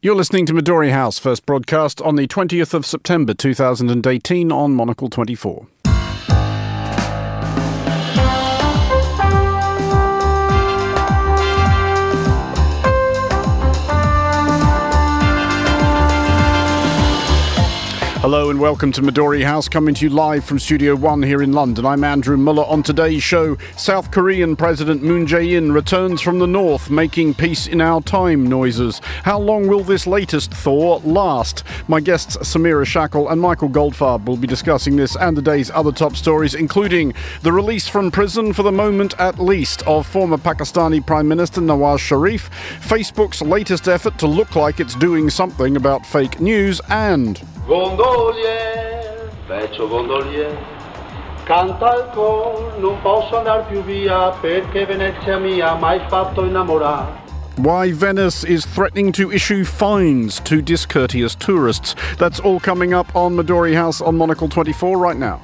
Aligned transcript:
You're 0.00 0.14
listening 0.14 0.46
to 0.46 0.52
Midori 0.52 0.92
House, 0.92 1.18
first 1.18 1.44
broadcast 1.44 2.00
on 2.02 2.14
the 2.14 2.28
20th 2.28 2.72
of 2.72 2.86
September 2.86 3.34
2018 3.34 4.52
on 4.52 4.72
Monocle 4.72 5.08
24. 5.08 5.66
Hello 18.28 18.50
and 18.50 18.60
welcome 18.60 18.92
to 18.92 19.00
Midori 19.00 19.42
House, 19.42 19.70
coming 19.70 19.94
to 19.94 20.04
you 20.04 20.10
live 20.10 20.44
from 20.44 20.58
Studio 20.58 20.94
One 20.94 21.22
here 21.22 21.40
in 21.40 21.54
London. 21.54 21.86
I'm 21.86 22.04
Andrew 22.04 22.36
Muller. 22.36 22.64
On 22.64 22.82
today's 22.82 23.22
show, 23.22 23.56
South 23.74 24.10
Korean 24.10 24.54
President 24.54 25.02
Moon 25.02 25.26
Jae-in 25.26 25.72
returns 25.72 26.20
from 26.20 26.38
the 26.38 26.46
north, 26.46 26.90
making 26.90 27.32
peace 27.32 27.66
in 27.66 27.80
our 27.80 28.02
time 28.02 28.46
noises. 28.46 28.98
How 29.22 29.38
long 29.38 29.66
will 29.66 29.82
this 29.82 30.06
latest 30.06 30.52
thaw 30.52 31.00
last? 31.04 31.64
My 31.88 32.00
guests 32.00 32.36
Samira 32.36 32.84
Shackle 32.84 33.30
and 33.30 33.40
Michael 33.40 33.70
Goldfarb 33.70 34.26
will 34.26 34.36
be 34.36 34.46
discussing 34.46 34.96
this 34.96 35.16
and 35.16 35.34
the 35.34 35.40
day's 35.40 35.70
other 35.70 35.90
top 35.90 36.14
stories, 36.14 36.54
including 36.54 37.14
the 37.40 37.52
release 37.52 37.88
from 37.88 38.10
prison 38.10 38.52
for 38.52 38.62
the 38.62 38.70
moment 38.70 39.18
at 39.18 39.38
least 39.38 39.82
of 39.86 40.06
former 40.06 40.36
Pakistani 40.36 41.00
Prime 41.00 41.28
Minister 41.28 41.62
Nawaz 41.62 42.00
Sharif, 42.00 42.50
Facebook's 42.82 43.40
latest 43.40 43.88
effort 43.88 44.18
to 44.18 44.26
look 44.26 44.54
like 44.54 44.80
it's 44.80 44.96
doing 44.96 45.30
something 45.30 45.78
about 45.78 46.04
fake 46.04 46.40
news, 46.40 46.82
and 46.90 47.42
Gondolier, 47.68 49.28
faccio 49.46 49.86
gondolier. 49.88 50.56
Canta 51.44 51.96
il 51.96 52.78
non 52.78 52.96
posso 53.02 53.42
più 53.68 53.84
via 53.84 54.30
perché 54.40 54.86
Venezia 54.86 55.36
mia 55.36 55.74
mai 55.74 56.00
fatto 56.08 56.46
innamorare. 56.46 57.26
why 57.58 57.90
Venice 57.92 58.44
is 58.44 58.64
threatening 58.64 59.12
to 59.12 59.30
issue 59.30 59.64
fines 59.64 60.40
to 60.40 60.62
discourteous 60.62 61.34
tourists. 61.34 61.94
That's 62.16 62.40
all 62.40 62.58
coming 62.58 62.94
up 62.94 63.14
on 63.14 63.36
Midori 63.36 63.74
House 63.74 64.00
on 64.00 64.16
Monocle 64.16 64.48
24 64.48 64.96
right 64.96 65.18
now. 65.18 65.42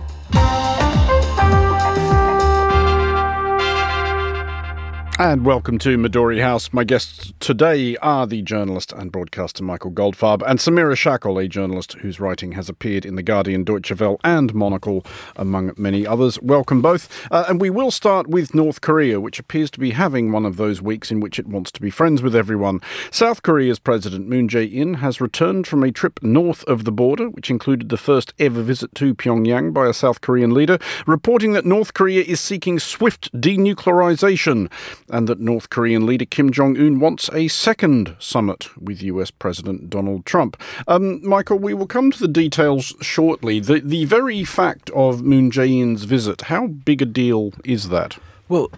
And 5.17 5.47
welcome 5.47 5.79
to 5.79 5.97
Midori 5.97 6.43
House. 6.43 6.73
My 6.73 6.83
guests 6.83 7.33
today 7.39 7.97
are 7.99 8.27
the 8.27 8.43
journalist 8.43 8.93
and 8.93 9.13
broadcaster 9.13 9.63
Michael 9.63 9.93
Goldfarb 9.93 10.43
and 10.45 10.59
Samira 10.59 10.97
Shackle, 10.97 11.39
a 11.39 11.47
journalist 11.47 11.93
whose 12.01 12.19
writing 12.19 12.53
has 12.53 12.69
appeared 12.69 13.07
in 13.07 13.15
The 13.15 13.23
Guardian, 13.23 13.63
Deutsche 13.63 13.97
Welle, 13.97 14.19
and 14.25 14.53
Monocle, 14.53 15.07
among 15.37 15.73
many 15.77 16.05
others. 16.05 16.43
Welcome 16.43 16.83
both. 16.83 17.29
Uh, 17.31 17.45
and 17.49 17.61
we 17.61 17.71
will 17.71 17.93
start 17.93 18.27
with 18.27 18.57
North 18.57 18.81
Korea, 18.81 19.21
which 19.21 19.39
appears 19.39 19.71
to 19.71 19.79
be 19.79 19.93
having 19.93 20.33
one 20.33 20.45
of 20.45 20.57
those 20.57 20.83
weeks 20.83 21.13
in 21.13 21.21
which 21.21 21.39
it 21.39 21.47
wants 21.47 21.71
to 21.71 21.81
be 21.81 21.91
friends 21.91 22.21
with 22.21 22.35
everyone. 22.35 22.81
South 23.13 23.45
Korea's 23.45 23.79
President 23.79 24.27
Moon 24.27 24.49
Jae 24.49 24.71
in 24.71 24.95
has 24.95 25.21
returned 25.21 25.69
from 25.69 25.85
a 25.85 25.93
trip 25.93 26.19
north 26.25 26.65
of 26.65 26.85
the 26.85 26.93
border, 26.93 27.31
which 27.31 27.51
included 27.51 27.89
the 27.89 27.97
first 27.97 28.35
ever 28.41 28.63
visit 28.63 28.93
to 28.97 29.15
Pyongyang 29.15 29.73
by 29.73 29.87
a 29.87 29.95
South 29.95 30.21
Korean 30.21 30.53
leader, 30.53 30.81
reporting 31.07 31.53
that 31.53 31.65
North 31.65 31.95
Korea 31.95 32.25
is 32.25 32.41
seeking 32.41 32.81
swift 32.81 33.33
denuclearization 33.33 34.69
and 35.11 35.29
that 35.29 35.41
North 35.41 35.71
Korean 35.71 36.07
leader 36.07 36.25
Kim 36.25 36.51
Jong 36.51 36.77
un 36.77 37.01
wants 37.01 37.29
a 37.33 37.49
second 37.49 38.17
summit 38.19 38.69
with 38.81 39.03
US 39.03 39.31
President 39.31 39.91
Donald 39.91 40.27
Trump. 40.27 40.61
Um, 40.89 41.27
Michael, 41.27 41.59
we 41.59 41.75
will 41.75 41.87
come 41.87 42.11
to 42.11 42.19
the 42.19 42.29
details 42.29 42.95
shortly. 43.01 43.61
The, 43.61 43.81
the 43.81 44.05
very 44.07 44.45
fact 44.45 44.91
of 44.91 45.23
Moon 45.23 45.51
Jae 45.51 45.81
in's 45.81 46.05
visit, 46.05 46.43
how 46.43 46.67
big 46.67 47.03
a 47.03 47.07
deal 47.07 47.53
is 47.65 47.89
that? 47.91 48.19
Well, 48.49 48.71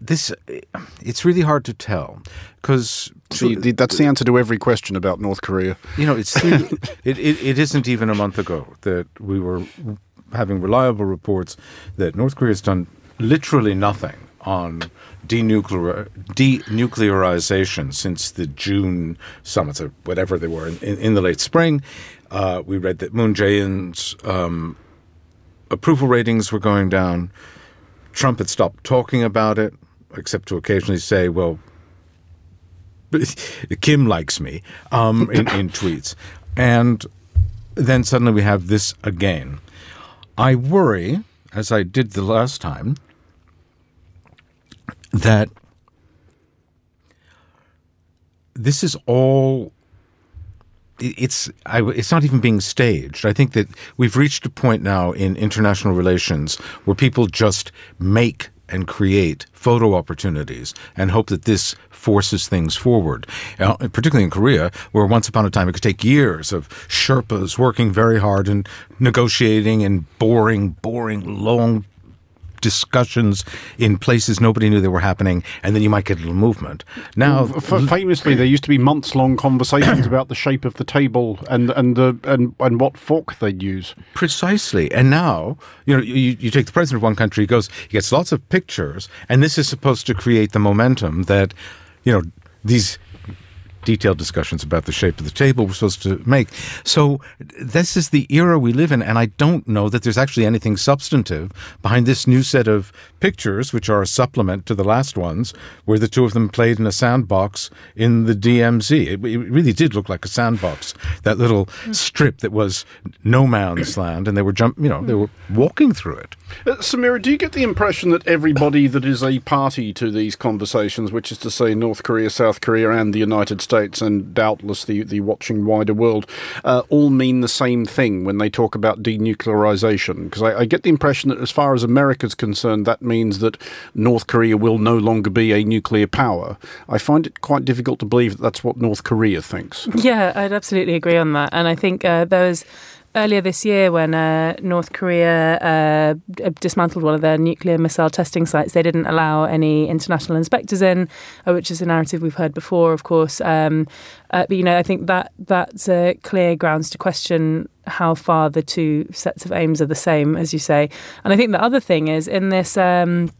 this 0.00 0.32
it's 1.00 1.24
really 1.24 1.42
hard 1.42 1.64
to 1.64 1.72
tell 1.72 2.20
because 2.60 3.12
See, 3.30 3.54
that's 3.54 3.96
the 3.98 4.04
answer 4.04 4.24
to 4.24 4.38
every 4.38 4.58
question 4.58 4.96
about 4.96 5.20
North 5.20 5.42
Korea. 5.42 5.76
you 5.96 6.06
know 6.06 6.16
it's 6.16 6.38
three, 6.38 6.52
it, 7.04 7.18
it, 7.18 7.42
it 7.42 7.58
isn't 7.58 7.88
even 7.88 8.10
a 8.10 8.14
month 8.14 8.38
ago 8.38 8.66
that 8.82 9.06
we 9.20 9.38
were 9.38 9.62
having 10.32 10.60
reliable 10.60 11.04
reports 11.04 11.56
that 11.96 12.16
North 12.16 12.36
Korea 12.36 12.50
has 12.50 12.60
done 12.60 12.86
literally 13.18 13.74
nothing 13.74 14.16
on 14.42 14.82
denuclear, 15.26 16.08
denuclearization 16.34 17.94
since 17.94 18.30
the 18.30 18.46
June 18.46 19.16
summits 19.42 19.80
or 19.80 19.92
whatever 20.04 20.38
they 20.38 20.48
were 20.48 20.68
in, 20.68 20.78
in, 20.78 20.98
in 20.98 21.14
the 21.14 21.20
late 21.20 21.40
spring. 21.40 21.82
Uh, 22.30 22.62
we 22.64 22.78
read 22.78 22.98
that 22.98 23.12
Moon 23.12 23.34
Jae-in's 23.34 24.16
um, 24.24 24.76
approval 25.70 26.08
ratings 26.08 26.50
were 26.50 26.58
going 26.58 26.88
down. 26.88 27.30
Trump 28.12 28.38
had 28.38 28.48
stopped 28.48 28.84
talking 28.84 29.22
about 29.22 29.58
it, 29.58 29.74
except 30.16 30.48
to 30.48 30.56
occasionally 30.56 30.98
say, 30.98 31.28
"Well, 31.28 31.58
Kim 33.80 34.06
likes 34.06 34.40
me," 34.40 34.62
um, 34.92 35.30
in, 35.30 35.48
in 35.48 35.68
tweets, 35.80 36.14
and 36.56 37.04
then 37.74 38.04
suddenly 38.04 38.32
we 38.32 38.42
have 38.42 38.68
this 38.68 38.94
again. 39.04 39.58
I 40.38 40.54
worry, 40.54 41.22
as 41.52 41.70
I 41.70 41.82
did 41.82 42.12
the 42.12 42.22
last 42.22 42.60
time, 42.60 42.96
that 45.12 45.48
this 48.54 48.82
is 48.82 48.96
all 49.06 49.72
it's 50.98 51.50
I, 51.66 51.82
it's 51.82 52.12
not 52.12 52.24
even 52.24 52.40
being 52.40 52.60
staged. 52.60 53.26
I 53.26 53.32
think 53.32 53.52
that 53.52 53.68
we've 53.96 54.16
reached 54.16 54.46
a 54.46 54.50
point 54.50 54.82
now 54.82 55.12
in 55.12 55.36
international 55.36 55.94
relations 55.94 56.56
where 56.84 56.94
people 56.94 57.26
just 57.26 57.72
make 57.98 58.50
and 58.68 58.86
create 58.86 59.46
photo 59.52 59.94
opportunities 59.94 60.72
and 60.96 61.10
hope 61.10 61.26
that 61.28 61.44
this 61.44 61.74
forces 61.90 62.48
things 62.48 62.74
forward. 62.74 63.26
Uh, 63.58 63.76
particularly 63.76 64.24
in 64.24 64.30
Korea, 64.30 64.70
where 64.92 65.06
once 65.06 65.28
upon 65.28 65.44
a 65.44 65.50
time 65.50 65.68
it 65.68 65.72
could 65.72 65.82
take 65.82 66.02
years 66.02 66.52
of 66.52 66.68
Sherpas 66.88 67.58
working 67.58 67.92
very 67.92 68.18
hard 68.18 68.48
and 68.48 68.68
negotiating 68.98 69.84
and 69.84 70.06
boring, 70.18 70.70
boring, 70.70 71.42
long 71.42 71.84
discussions 72.62 73.44
in 73.76 73.98
places 73.98 74.40
nobody 74.40 74.70
knew 74.70 74.80
they 74.80 74.88
were 74.88 75.00
happening, 75.00 75.44
and 75.62 75.76
then 75.76 75.82
you 75.82 75.90
might 75.90 76.06
get 76.06 76.16
a 76.16 76.20
little 76.20 76.34
movement. 76.34 76.84
Now, 77.16 77.50
F- 77.54 77.88
famously, 77.88 78.34
there 78.34 78.46
used 78.46 78.62
to 78.62 78.70
be 78.70 78.78
months-long 78.78 79.36
conversations 79.36 80.06
about 80.12 80.28
the 80.28 80.34
shape 80.34 80.64
of 80.64 80.74
the 80.74 80.84
table 80.84 81.38
and 81.50 81.70
and 81.72 81.96
the 81.96 82.16
and, 82.24 82.54
and 82.58 82.80
what 82.80 82.96
fork 82.96 83.38
they'd 83.38 83.62
use. 83.62 83.94
Precisely. 84.14 84.90
And 84.92 85.10
now, 85.10 85.58
you 85.84 85.96
know, 85.96 86.02
you, 86.02 86.36
you 86.40 86.50
take 86.50 86.66
the 86.66 86.72
president 86.72 87.00
of 87.00 87.02
one 87.02 87.16
country, 87.16 87.42
he 87.42 87.46
goes, 87.46 87.68
he 87.82 87.88
gets 87.88 88.10
lots 88.12 88.32
of 88.32 88.48
pictures, 88.48 89.08
and 89.28 89.42
this 89.42 89.58
is 89.58 89.68
supposed 89.68 90.06
to 90.06 90.14
create 90.14 90.52
the 90.52 90.58
momentum 90.58 91.24
that, 91.24 91.52
you 92.04 92.12
know, 92.12 92.22
these 92.64 92.98
detailed 93.84 94.18
discussions 94.18 94.62
about 94.62 94.84
the 94.84 94.92
shape 94.92 95.18
of 95.18 95.24
the 95.24 95.30
table 95.30 95.66
we're 95.66 95.72
supposed 95.72 96.02
to 96.02 96.22
make. 96.26 96.48
So 96.84 97.20
this 97.60 97.96
is 97.96 98.10
the 98.10 98.26
era 98.34 98.58
we 98.58 98.72
live 98.72 98.92
in, 98.92 99.02
and 99.02 99.18
I 99.18 99.26
don't 99.26 99.66
know 99.66 99.88
that 99.88 100.02
there's 100.02 100.18
actually 100.18 100.46
anything 100.46 100.76
substantive 100.76 101.52
behind 101.82 102.06
this 102.06 102.26
new 102.26 102.42
set 102.42 102.68
of 102.68 102.92
pictures, 103.20 103.72
which 103.72 103.88
are 103.88 104.02
a 104.02 104.06
supplement 104.06 104.66
to 104.66 104.74
the 104.74 104.84
last 104.84 105.16
ones, 105.16 105.52
where 105.84 105.98
the 105.98 106.08
two 106.08 106.24
of 106.24 106.32
them 106.32 106.48
played 106.48 106.78
in 106.78 106.86
a 106.86 106.92
sandbox 106.92 107.70
in 107.96 108.24
the 108.24 108.34
DMZ. 108.34 109.06
It, 109.06 109.24
it 109.24 109.38
really 109.38 109.72
did 109.72 109.94
look 109.94 110.08
like 110.08 110.24
a 110.24 110.28
sandbox, 110.28 110.94
that 111.22 111.38
little 111.38 111.68
strip 111.92 112.38
that 112.38 112.52
was 112.52 112.84
no 113.24 113.46
man's 113.46 113.96
land, 113.96 114.28
and 114.28 114.36
they 114.36 114.42
were 114.42 114.52
jump, 114.52 114.78
you 114.78 114.88
know, 114.88 115.02
they 115.02 115.14
were 115.14 115.30
walking 115.50 115.92
through 115.92 116.16
it. 116.16 116.36
Uh, 116.66 116.76
Samira, 116.76 117.20
do 117.20 117.30
you 117.30 117.38
get 117.38 117.52
the 117.52 117.62
impression 117.62 118.10
that 118.10 118.26
everybody 118.26 118.86
that 118.86 119.04
is 119.04 119.22
a 119.22 119.38
party 119.40 119.92
to 119.94 120.10
these 120.10 120.36
conversations, 120.36 121.12
which 121.12 121.32
is 121.32 121.38
to 121.38 121.50
say 121.50 121.74
North 121.74 122.02
Korea, 122.02 122.30
South 122.30 122.60
Korea, 122.60 122.90
and 122.90 123.12
the 123.12 123.18
United 123.18 123.60
States, 123.60 124.00
and 124.00 124.34
doubtless 124.34 124.84
the, 124.84 125.02
the 125.02 125.20
watching 125.20 125.64
wider 125.64 125.94
world, 125.94 126.26
uh, 126.64 126.82
all 126.88 127.10
mean 127.10 127.40
the 127.40 127.48
same 127.48 127.84
thing 127.84 128.24
when 128.24 128.38
they 128.38 128.50
talk 128.50 128.74
about 128.74 129.02
denuclearization? 129.02 130.24
Because 130.24 130.42
I, 130.42 130.60
I 130.60 130.64
get 130.64 130.82
the 130.82 130.90
impression 130.90 131.30
that 131.30 131.38
as 131.38 131.50
far 131.50 131.74
as 131.74 131.82
America's 131.82 132.34
concerned, 132.34 132.86
that 132.86 133.02
means 133.02 133.40
that 133.40 133.56
North 133.94 134.26
Korea 134.26 134.56
will 134.56 134.78
no 134.78 134.96
longer 134.96 135.30
be 135.30 135.52
a 135.52 135.64
nuclear 135.64 136.06
power. 136.06 136.56
I 136.88 136.98
find 136.98 137.26
it 137.26 137.40
quite 137.40 137.64
difficult 137.64 137.98
to 138.00 138.06
believe 138.06 138.36
that 138.36 138.42
that's 138.42 138.64
what 138.64 138.76
North 138.76 139.04
Korea 139.04 139.42
thinks. 139.42 139.88
Yeah, 139.94 140.32
I'd 140.34 140.52
absolutely 140.52 140.94
agree 140.94 141.16
on 141.16 141.32
that. 141.32 141.50
And 141.52 141.68
I 141.68 141.74
think 141.74 142.04
uh, 142.04 142.24
there 142.24 142.48
was 142.48 142.64
earlier 143.14 143.40
this 143.40 143.64
year 143.64 143.92
when 143.92 144.14
uh, 144.14 144.54
North 144.62 144.92
Korea 144.92 145.56
uh, 145.58 146.14
dismantled 146.60 147.04
one 147.04 147.14
of 147.14 147.20
their 147.20 147.38
nuclear 147.38 147.78
missile 147.78 148.10
testing 148.10 148.46
sites, 148.46 148.72
they 148.72 148.82
didn't 148.82 149.06
allow 149.06 149.44
any 149.44 149.88
international 149.88 150.36
inspectors 150.36 150.82
in, 150.82 151.08
uh, 151.46 151.52
which 151.52 151.70
is 151.70 151.82
a 151.82 151.86
narrative 151.86 152.22
we've 152.22 152.34
heard 152.34 152.54
before, 152.54 152.92
of 152.92 153.02
course. 153.02 153.40
Um, 153.40 153.86
uh, 154.30 154.46
but 154.48 154.56
you 154.56 154.62
know, 154.62 154.76
I 154.76 154.82
think 154.82 155.06
that 155.06 155.32
that's 155.38 155.88
uh, 155.88 156.14
clear 156.22 156.56
grounds 156.56 156.90
to 156.90 156.98
question 156.98 157.68
how 157.86 158.14
far 158.14 158.48
the 158.48 158.62
two 158.62 159.06
sets 159.12 159.44
of 159.44 159.52
aims 159.52 159.82
are 159.82 159.86
the 159.86 159.94
same, 159.94 160.36
as 160.36 160.52
you 160.52 160.58
say. 160.58 160.88
And 161.24 161.32
I 161.32 161.36
think 161.36 161.52
the 161.52 161.62
other 161.62 161.80
thing 161.80 162.08
is 162.08 162.28
in 162.28 162.48
this. 162.48 162.76
Um, 162.76 163.30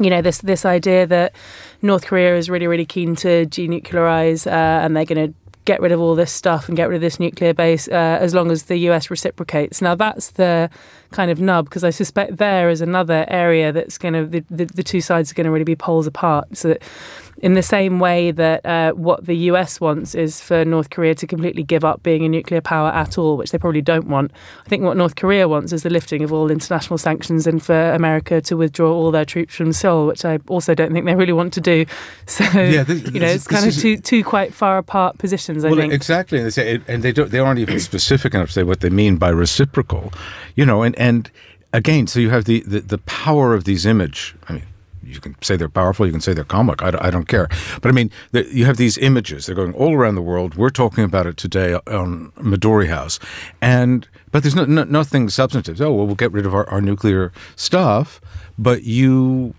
you 0.00 0.10
know 0.10 0.22
this 0.22 0.38
this 0.38 0.64
idea 0.64 1.08
that 1.08 1.34
North 1.82 2.06
Korea 2.06 2.36
is 2.36 2.48
really 2.48 2.68
really 2.68 2.86
keen 2.86 3.16
to 3.16 3.46
denuclearize 3.46 4.46
uh, 4.46 4.50
and 4.84 4.96
they're 4.96 5.04
going 5.04 5.32
to 5.32 5.37
get 5.68 5.82
rid 5.82 5.92
of 5.92 6.00
all 6.00 6.14
this 6.14 6.32
stuff 6.32 6.66
and 6.66 6.78
get 6.78 6.88
rid 6.88 6.96
of 6.96 7.02
this 7.02 7.20
nuclear 7.20 7.52
base 7.52 7.88
uh, 7.88 8.16
as 8.22 8.34
long 8.34 8.50
as 8.50 8.64
the 8.64 8.76
US 8.88 9.10
reciprocates. 9.10 9.82
Now 9.82 9.94
that's 9.94 10.30
the 10.30 10.70
kind 11.10 11.30
of 11.30 11.42
nub 11.42 11.66
because 11.66 11.84
I 11.84 11.90
suspect 11.90 12.38
there 12.38 12.70
is 12.70 12.80
another 12.80 13.26
area 13.28 13.70
that's 13.70 13.98
going 13.98 14.14
to 14.14 14.24
the, 14.24 14.42
the, 14.48 14.64
the 14.64 14.82
two 14.82 15.02
sides 15.02 15.30
are 15.30 15.34
going 15.34 15.44
to 15.44 15.50
really 15.50 15.64
be 15.64 15.76
poles 15.76 16.06
apart. 16.06 16.56
So 16.56 16.68
that 16.68 16.82
in 17.40 17.54
the 17.54 17.62
same 17.62 18.00
way 18.00 18.30
that 18.32 18.66
uh, 18.66 18.92
what 18.92 19.26
the 19.26 19.34
US 19.50 19.80
wants 19.80 20.14
is 20.14 20.40
for 20.40 20.64
North 20.64 20.90
Korea 20.90 21.14
to 21.16 21.26
completely 21.26 21.62
give 21.62 21.84
up 21.84 22.02
being 22.02 22.24
a 22.24 22.28
nuclear 22.28 22.60
power 22.60 22.88
at 22.88 23.16
all, 23.16 23.36
which 23.36 23.52
they 23.52 23.58
probably 23.58 23.80
don't 23.80 24.08
want. 24.08 24.32
I 24.64 24.68
think 24.68 24.82
what 24.82 24.96
North 24.96 25.16
Korea 25.16 25.48
wants 25.48 25.72
is 25.72 25.82
the 25.82 25.90
lifting 25.90 26.24
of 26.24 26.32
all 26.32 26.50
international 26.50 26.98
sanctions 26.98 27.46
and 27.46 27.62
for 27.62 27.92
America 27.92 28.40
to 28.42 28.56
withdraw 28.56 28.92
all 28.92 29.10
their 29.10 29.24
troops 29.24 29.54
from 29.54 29.72
Seoul, 29.72 30.06
which 30.06 30.24
I 30.24 30.40
also 30.48 30.74
don't 30.74 30.92
think 30.92 31.06
they 31.06 31.14
really 31.14 31.32
want 31.32 31.52
to 31.54 31.60
do. 31.60 31.84
So, 32.28 32.44
yeah, 32.44 32.82
this, 32.82 33.10
you 33.12 33.20
know, 33.20 33.26
it's 33.26 33.46
kind 33.46 33.66
of 33.66 33.74
two, 33.74 33.96
two 33.96 34.22
quite 34.22 34.52
far 34.52 34.78
apart 34.78 35.18
positions, 35.18 35.64
I 35.64 35.70
well, 35.70 35.78
think. 35.78 35.92
Exactly. 35.92 36.38
And 36.38 36.46
they, 36.46 36.50
say, 36.50 36.80
and 36.86 37.02
they, 37.02 37.10
don't, 37.10 37.30
they 37.30 37.38
aren't 37.38 37.58
even 37.58 37.80
specific 37.80 38.34
enough 38.34 38.48
to 38.48 38.52
say 38.52 38.62
what 38.62 38.80
they 38.80 38.90
mean 38.90 39.16
by 39.16 39.30
reciprocal, 39.30 40.12
you 40.54 40.66
know, 40.66 40.82
and, 40.82 40.96
and 40.98 41.30
again, 41.72 42.06
so 42.06 42.20
you 42.20 42.30
have 42.30 42.44
the, 42.44 42.60
the, 42.60 42.80
the 42.80 42.98
power 42.98 43.54
of 43.54 43.64
these 43.64 43.86
image. 43.86 44.36
I 44.48 44.54
mean, 44.54 44.66
you 45.08 45.20
can 45.20 45.34
say 45.42 45.56
they're 45.56 45.68
powerful, 45.68 46.06
you 46.06 46.12
can 46.12 46.20
say 46.20 46.34
they're 46.34 46.44
comic. 46.44 46.82
I, 46.82 46.92
I 47.00 47.10
don't 47.10 47.28
care. 47.28 47.48
But 47.80 47.88
I 47.88 47.92
mean, 47.92 48.10
you 48.32 48.64
have 48.64 48.76
these 48.76 48.98
images. 48.98 49.46
They're 49.46 49.54
going 49.54 49.74
all 49.74 49.94
around 49.94 50.14
the 50.14 50.22
world. 50.22 50.54
We're 50.54 50.70
talking 50.70 51.04
about 51.04 51.26
it 51.26 51.36
today 51.36 51.74
on 51.74 52.30
Midori 52.36 52.88
House, 52.88 53.18
and 53.60 54.06
but 54.30 54.42
there's 54.42 54.54
no, 54.54 54.64
no, 54.64 54.84
nothing 54.84 55.28
substantive. 55.28 55.80
Oh 55.80 55.92
well, 55.92 56.06
we'll 56.06 56.14
get 56.14 56.32
rid 56.32 56.46
of 56.46 56.54
our, 56.54 56.68
our 56.68 56.80
nuclear 56.80 57.32
stuff, 57.56 58.20
but 58.58 58.84
you 58.84 59.54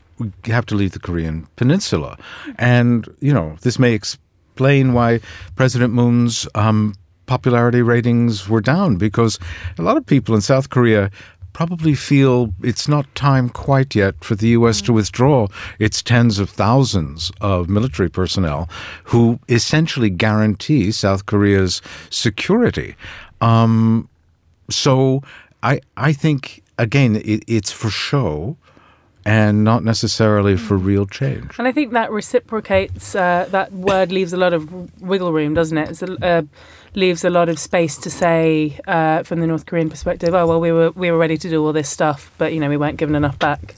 have 0.45 0.65
to 0.67 0.75
leave 0.75 0.91
the 0.91 0.99
Korean 0.99 1.47
Peninsula, 1.55 2.17
and 2.57 3.07
you 3.19 3.33
know 3.33 3.57
this 3.61 3.79
may 3.79 3.93
explain 3.93 4.93
why 4.93 5.21
President 5.55 5.93
Moon's 5.93 6.47
um, 6.55 6.93
popularity 7.25 7.81
ratings 7.83 8.49
were 8.49 8.59
down 8.59 8.95
because 8.95 9.37
a 9.77 9.83
lot 9.83 9.97
of 9.97 10.05
people 10.05 10.33
in 10.33 10.41
South 10.41 10.69
Korea 10.69 11.11
probably 11.53 11.95
feel 11.95 12.53
it's 12.63 12.87
not 12.87 13.13
time 13.15 13.49
quite 13.49 13.95
yet 13.95 14.23
for 14.23 14.35
the 14.35 14.49
U.S. 14.49 14.81
to 14.83 14.93
withdraw 14.93 15.47
its 15.79 16.01
tens 16.01 16.39
of 16.39 16.49
thousands 16.49 17.31
of 17.41 17.69
military 17.69 18.09
personnel 18.09 18.69
who 19.05 19.39
essentially 19.49 20.09
guarantee 20.09 20.91
South 20.91 21.25
Korea's 21.25 21.81
security. 22.09 22.95
Um, 23.41 24.07
so 24.69 25.23
I, 25.63 25.81
I 25.97 26.13
think, 26.13 26.63
again, 26.77 27.17
it, 27.17 27.43
it's 27.47 27.71
for 27.71 27.89
show 27.89 28.57
and 29.25 29.63
not 29.63 29.83
necessarily 29.83 30.57
for 30.57 30.77
real 30.77 31.05
change. 31.05 31.57
And 31.59 31.67
I 31.67 31.71
think 31.71 31.93
that 31.93 32.11
reciprocates, 32.11 33.15
uh, 33.15 33.47
that 33.51 33.71
word 33.71 34.11
leaves 34.11 34.33
a 34.33 34.37
lot 34.37 34.53
of 34.53 35.01
wiggle 35.01 35.33
room, 35.33 35.53
doesn't 35.53 35.77
it? 35.77 36.01
It 36.01 36.23
uh, 36.23 36.43
leaves 36.95 37.23
a 37.23 37.29
lot 37.29 37.49
of 37.49 37.59
space 37.59 37.97
to 37.97 38.09
say, 38.09 38.79
uh, 38.87 39.23
from 39.23 39.41
the 39.41 39.47
North 39.47 39.65
Korean 39.65 39.89
perspective, 39.89 40.33
oh, 40.33 40.47
well, 40.47 40.59
we 40.59 40.71
were, 40.71 40.91
we 40.91 41.11
were 41.11 41.17
ready 41.17 41.37
to 41.37 41.49
do 41.49 41.63
all 41.65 41.73
this 41.73 41.89
stuff, 41.89 42.31
but, 42.37 42.53
you 42.53 42.59
know, 42.59 42.69
we 42.69 42.77
weren't 42.77 42.97
given 42.97 43.15
enough 43.15 43.37
back. 43.39 43.75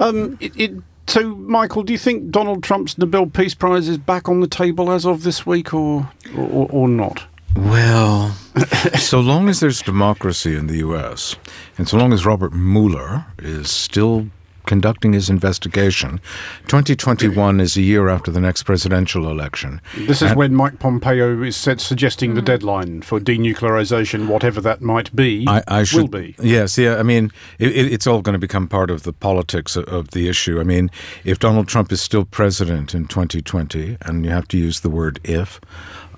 Um, 0.00 0.36
it, 0.40 0.56
it, 0.56 0.72
so, 1.06 1.34
Michael, 1.36 1.84
do 1.84 1.92
you 1.92 1.98
think 1.98 2.30
Donald 2.30 2.62
Trump's 2.62 2.98
Nobel 2.98 3.26
Peace 3.26 3.54
Prize 3.54 3.88
is 3.88 3.96
back 3.98 4.28
on 4.28 4.40
the 4.40 4.48
table 4.48 4.90
as 4.90 5.06
of 5.06 5.22
this 5.22 5.46
week 5.46 5.72
or, 5.72 6.10
or, 6.36 6.68
or 6.70 6.88
not? 6.88 7.26
Well, 7.56 8.30
so 8.98 9.20
long 9.20 9.48
as 9.48 9.60
there's 9.60 9.82
democracy 9.82 10.54
in 10.54 10.66
the 10.66 10.78
U.S., 10.78 11.36
and 11.78 11.88
so 11.88 11.96
long 11.96 12.12
as 12.12 12.26
Robert 12.26 12.52
Mueller 12.52 13.24
is 13.38 13.70
still 13.70 14.28
conducting 14.68 15.14
his 15.14 15.30
investigation. 15.30 16.20
2021 16.68 17.58
is 17.58 17.76
a 17.76 17.80
year 17.80 18.08
after 18.08 18.30
the 18.30 18.38
next 18.38 18.64
presidential 18.64 19.30
election. 19.30 19.80
This 19.96 20.20
is 20.20 20.30
and 20.30 20.36
when 20.36 20.54
Mike 20.54 20.78
Pompeo 20.78 21.42
is 21.42 21.56
set, 21.56 21.80
suggesting 21.80 22.34
the 22.34 22.42
deadline 22.42 23.00
for 23.00 23.18
denuclearization, 23.18 24.28
whatever 24.28 24.60
that 24.60 24.82
might 24.82 25.16
be, 25.16 25.46
I, 25.48 25.62
I 25.66 25.84
should, 25.84 26.02
will 26.02 26.08
be. 26.08 26.36
Yes, 26.38 26.76
yeah. 26.76 26.96
I 26.96 27.02
mean, 27.02 27.32
it, 27.58 27.74
it's 27.74 28.06
all 28.06 28.20
going 28.20 28.34
to 28.34 28.38
become 28.38 28.68
part 28.68 28.90
of 28.90 29.04
the 29.04 29.12
politics 29.12 29.74
of, 29.74 29.84
of 29.86 30.10
the 30.10 30.28
issue. 30.28 30.60
I 30.60 30.64
mean, 30.64 30.90
if 31.24 31.38
Donald 31.38 31.66
Trump 31.66 31.90
is 31.90 32.02
still 32.02 32.26
president 32.26 32.94
in 32.94 33.06
2020, 33.06 33.96
and 34.02 34.24
you 34.24 34.30
have 34.30 34.46
to 34.48 34.58
use 34.58 34.80
the 34.80 34.90
word 34.90 35.18
if, 35.24 35.62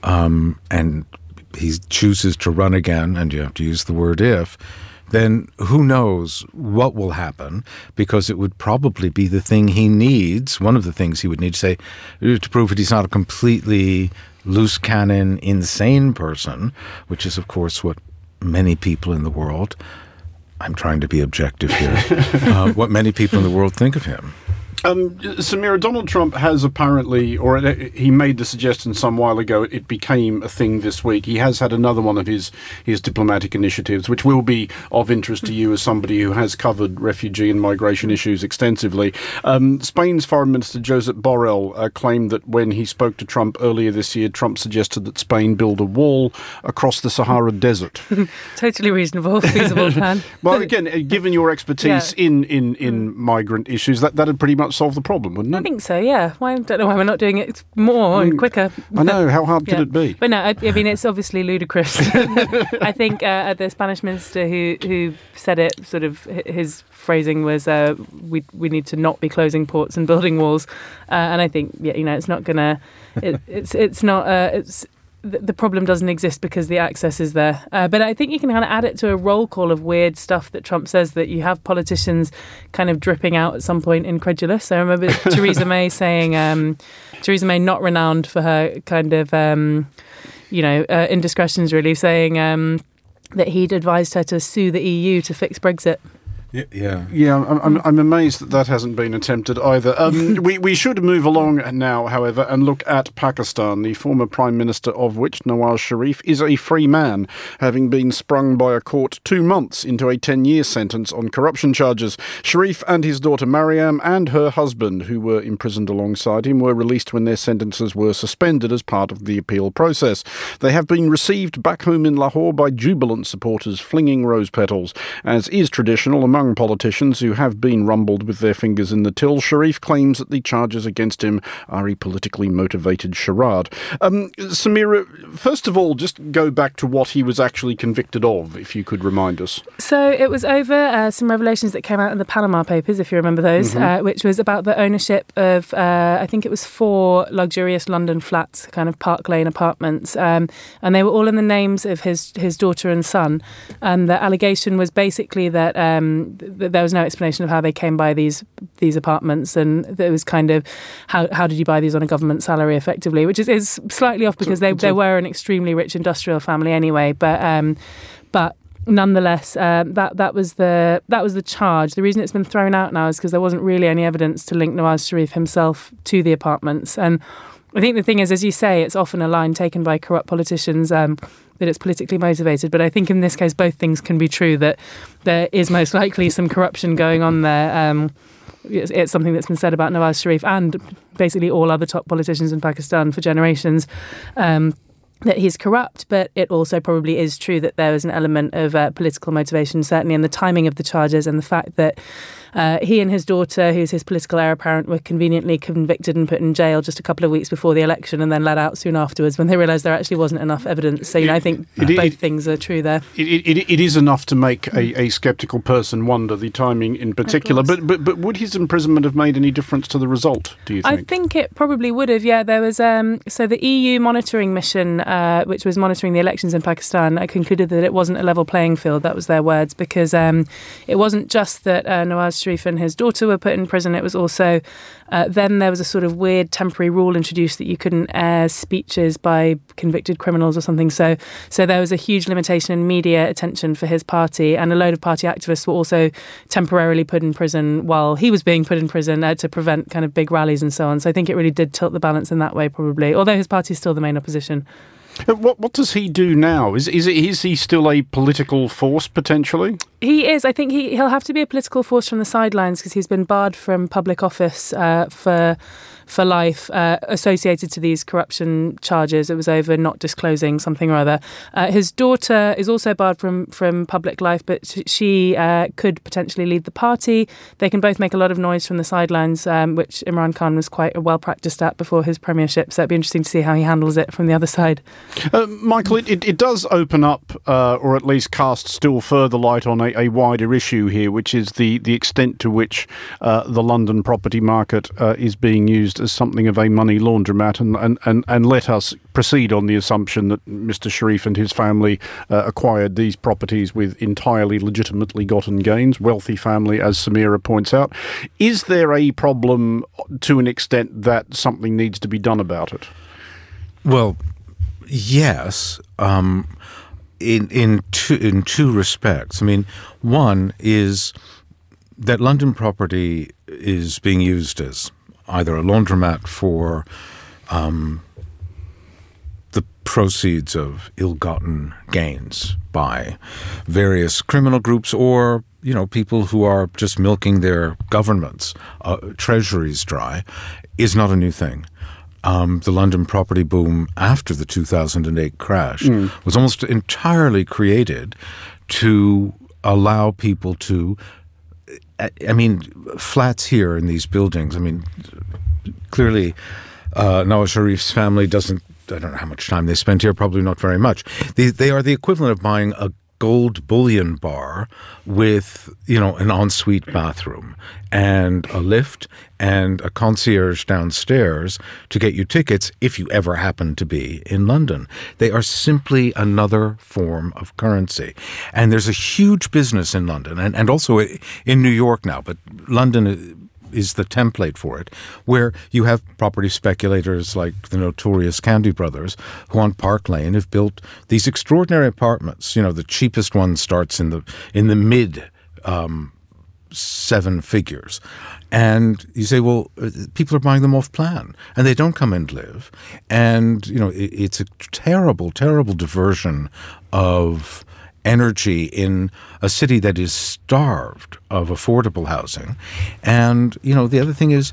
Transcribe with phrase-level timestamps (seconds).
[0.03, 1.05] um, and
[1.57, 4.59] he chooses to run again, and you have to use the word if
[5.11, 7.65] then who knows what will happen
[7.97, 11.41] because it would probably be the thing he needs, one of the things he would
[11.41, 11.79] need to say
[12.21, 14.11] to prove that he's not a completely
[14.45, 16.73] loose cannon, insane person,
[17.09, 17.99] which is, of course, what
[18.41, 19.77] many people in the world,
[20.61, 21.97] I'm trying to be objective here,
[22.51, 24.33] uh, what many people in the world think of him.
[24.85, 29.87] Um, Samira, Donald Trump has apparently, or he made the suggestion some while ago, it
[29.87, 31.27] became a thing this week.
[31.27, 32.51] He has had another one of his,
[32.85, 37.01] his diplomatic initiatives, which will be of interest to you as somebody who has covered
[37.01, 39.13] refugee and migration issues extensively.
[39.45, 43.91] Um, Spain's Foreign Minister Josep Borrell uh, claimed that when he spoke to Trump earlier
[43.91, 46.33] this year, Trump suggested that Spain build a wall
[46.65, 48.01] across the Sahara Desert.
[48.57, 50.23] totally reasonable, feasible plan.
[50.43, 52.25] well, again, uh, given your expertise yeah.
[52.27, 55.59] in, in, in migrant issues, that, that'd pretty much solve the problem, wouldn't it?
[55.59, 55.99] I think so.
[55.99, 56.35] Yeah.
[56.39, 56.53] Why?
[56.53, 58.39] I don't know why we're not doing it more and mm.
[58.39, 58.71] quicker.
[58.97, 59.29] I know.
[59.29, 59.77] How hard yeah.
[59.77, 60.15] could it be?
[60.15, 61.99] But no, I, I mean it's obviously ludicrous.
[62.81, 67.67] I think uh, the Spanish minister who who said it, sort of his phrasing was,
[67.67, 67.95] uh,
[68.29, 70.67] "We we need to not be closing ports and building walls,"
[71.11, 72.81] uh, and I think yeah, you know, it's not gonna.
[73.23, 74.27] It, it's it's not.
[74.27, 74.87] Uh, it's
[75.23, 77.63] the problem doesn't exist because the access is there.
[77.73, 79.83] Uh, but I think you can kind of add it to a roll call of
[79.83, 82.33] weird stuff that Trump says that you have politicians
[82.73, 84.73] kind of dripping out at some point incredulous.
[84.73, 86.79] I remember Theresa May saying, um,
[87.21, 89.87] Theresa May, not renowned for her kind of, um,
[90.49, 92.81] you know, uh, indiscretions, really, saying um,
[93.35, 95.99] that he'd advised her to sue the EU to fix Brexit.
[96.53, 97.37] Yeah, yeah.
[97.37, 99.95] I'm, I'm, I'm, amazed that that hasn't been attempted either.
[99.97, 103.83] Um, we we should move along now, however, and look at Pakistan.
[103.83, 107.29] The former prime minister of which, Nawaz Sharif, is a free man,
[107.61, 112.19] having been sprung by a court two months into a ten-year sentence on corruption charges.
[112.43, 117.13] Sharif and his daughter Mariam and her husband, who were imprisoned alongside him, were released
[117.13, 120.25] when their sentences were suspended as part of the appeal process.
[120.59, 124.93] They have been received back home in Lahore by jubilant supporters, flinging rose petals,
[125.25, 129.11] as is traditional among among politicians who have been rumbled with their fingers in the
[129.11, 133.69] till, Sharif claims that the charges against him are a politically motivated charade.
[134.01, 135.07] Um, Samira,
[135.37, 138.85] first of all, just go back to what he was actually convicted of, if you
[138.85, 139.61] could remind us.
[139.79, 143.13] So it was over uh, some revelations that came out in the Panama Papers, if
[143.13, 143.83] you remember those, mm-hmm.
[143.83, 148.21] uh, which was about the ownership of, uh, I think it was four luxurious London
[148.21, 150.49] flats, kind of Park Lane apartments, um,
[150.81, 153.43] and they were all in the names of his his daughter and son.
[153.83, 157.97] And the allegation was basically that um, there was no explanation of how they came
[157.97, 158.45] by these
[158.79, 160.65] these apartments, and it was kind of
[161.09, 164.27] how how did you buy these on a government salary effectively, which is, is slightly
[164.27, 167.77] off because they they were an extremely rich industrial family anyway, but um,
[168.33, 168.57] but
[168.87, 171.95] nonetheless, uh, that that was the that was the charge.
[171.95, 174.55] The reason it's been thrown out now is because there wasn't really any evidence to
[174.55, 176.99] link Nawaz Sharif himself to the apartments.
[176.99, 177.21] And
[177.75, 180.27] I think the thing is, as you say, it's often a line taken by corrupt
[180.27, 180.91] politicians.
[180.91, 181.17] Um,
[181.61, 184.57] that it's politically motivated, but I think in this case, both things can be true.
[184.57, 184.79] That
[185.25, 187.91] there is most likely some corruption going on there.
[187.91, 188.11] Um,
[188.65, 190.77] it's, it's, something that's been said about Nawaz Sharif and
[191.17, 193.87] basically all other top politicians in Pakistan for generations.
[194.37, 194.75] Um,
[195.23, 198.75] that he's corrupt, but it also probably is true that there is an element of
[198.75, 202.01] uh, political motivation, certainly in the timing of the charges and the fact that
[202.55, 206.41] uh, he and his daughter, who's his political heir apparent, were conveniently convicted and put
[206.41, 208.97] in jail just a couple of weeks before the election and then let out soon
[208.97, 211.09] afterwards when they realised there actually wasn't enough evidence.
[211.09, 213.03] So, you know, I think it, both it, things are true there.
[213.17, 217.63] It, it is enough to make a, a sceptical person wonder the timing in particular.
[217.63, 220.83] But, but but would his imprisonment have made any difference to the result, do you
[220.83, 221.01] think?
[221.01, 222.43] I think it probably would have, yeah.
[222.43, 226.63] There was, um, so the EU monitoring mission, uh, which was monitoring the elections in
[226.63, 229.03] Pakistan, I concluded that it wasn't a level playing field.
[229.03, 230.47] That was their words, because um,
[230.87, 233.95] it wasn't just that uh, Nawaz Sharif and his daughter were put in prison.
[233.95, 234.61] It was also
[235.11, 238.49] uh, then there was a sort of weird temporary rule introduced that you couldn't air
[238.49, 240.91] speeches by convicted criminals or something.
[240.91, 241.17] So
[241.49, 244.95] so there was a huge limitation in media attention for his party, and a load
[244.95, 246.11] of party activists were also
[246.49, 250.05] temporarily put in prison while he was being put in prison uh, to prevent kind
[250.05, 251.01] of big rallies and so on.
[251.01, 253.15] So I think it really did tilt the balance in that way, probably.
[253.15, 254.67] Although his party is still the main opposition.
[255.27, 256.75] What what does he do now?
[256.75, 259.79] Is is is he still a political force potentially?
[260.01, 260.45] He is.
[260.45, 263.07] I think he he'll have to be a political force from the sidelines because he's
[263.07, 265.57] been barred from public office uh, for
[266.11, 269.31] for life uh, associated to these corruption charges.
[269.31, 271.21] It was over not disclosing something or other.
[271.55, 276.47] Uh, his daughter is also barred from from public life, but she uh, could potentially
[276.47, 277.29] lead the party.
[277.59, 280.57] They can both make a lot of noise from the sidelines, um, which Imran Khan
[280.57, 282.73] was quite well practiced at before his premiership.
[282.73, 284.83] So it'd be interesting to see how he handles it from the other side.
[285.33, 289.39] Uh, Michael, it, it, it, does open up, uh, or at least cast still further
[289.39, 292.89] light on a, a, wider issue here, which is the the extent to which
[293.21, 297.77] uh, the London property market is being used as something of a money laundromat, and,
[297.77, 300.91] and, and, and let us proceed on the assumption that Mr.
[300.91, 306.81] Sharif and his family uh, acquired these properties with entirely legitimately gotten gains, wealthy family,
[306.81, 307.93] as Samira points out.
[308.39, 309.85] Is there a problem
[310.21, 312.89] to an extent that something needs to be done about it?
[313.85, 314.17] Well,
[314.87, 315.81] yes.
[315.99, 316.47] Um,
[317.21, 319.43] in in two in two respects.
[319.43, 319.67] I mean,
[320.01, 321.13] one is
[321.99, 324.91] that London property is being used as
[325.31, 326.85] either a laundromat for
[327.51, 328.03] um,
[329.53, 333.17] the proceeds of ill-gotten gains by
[333.67, 339.85] various criminal groups or you know people who are just milking their governments uh, treasuries
[339.85, 340.25] dry
[340.79, 341.67] is not a new thing
[342.23, 346.25] um, the London property boom after the 2008 crash mm.
[346.25, 348.15] was almost entirely created
[348.69, 349.33] to
[349.65, 350.97] allow people to
[352.29, 352.63] I mean,
[352.99, 354.57] flats here in these buildings.
[354.57, 354.85] I mean,
[355.91, 356.35] clearly,
[356.95, 358.63] uh, Nawaz Sharif's family doesn't.
[358.91, 360.15] I don't know how much time they spent here.
[360.15, 361.05] Probably not very much.
[361.35, 362.91] They they are the equivalent of buying a
[363.21, 364.69] gold bullion bar
[365.07, 367.55] with you know an ensuite bathroom
[367.93, 369.07] and a lift
[369.39, 371.59] and a concierge downstairs
[371.89, 374.87] to get you tickets if you ever happen to be in London.
[375.19, 378.15] They are simply another form of currency.
[378.53, 382.37] And there's a huge business in London and, and also in New York now, but
[382.69, 383.40] London uh,
[383.73, 384.91] is the template for it,
[385.25, 389.17] where you have property speculators like the notorious Candy Brothers,
[389.51, 392.57] who on Park Lane have built these extraordinary apartments.
[392.57, 394.23] You know, the cheapest one starts in the
[394.55, 395.31] in the mid
[395.65, 396.13] um,
[396.73, 398.01] seven figures.
[398.53, 402.13] And you say, well, uh, people are buying them off plan and they don't come
[402.13, 402.71] and live.
[403.09, 406.51] And, you know, it, it's a terrible, terrible diversion
[406.93, 407.65] of
[408.05, 409.11] energy in
[409.43, 412.57] a city that is starved of affordable housing.
[413.03, 414.53] And, you know, the other thing is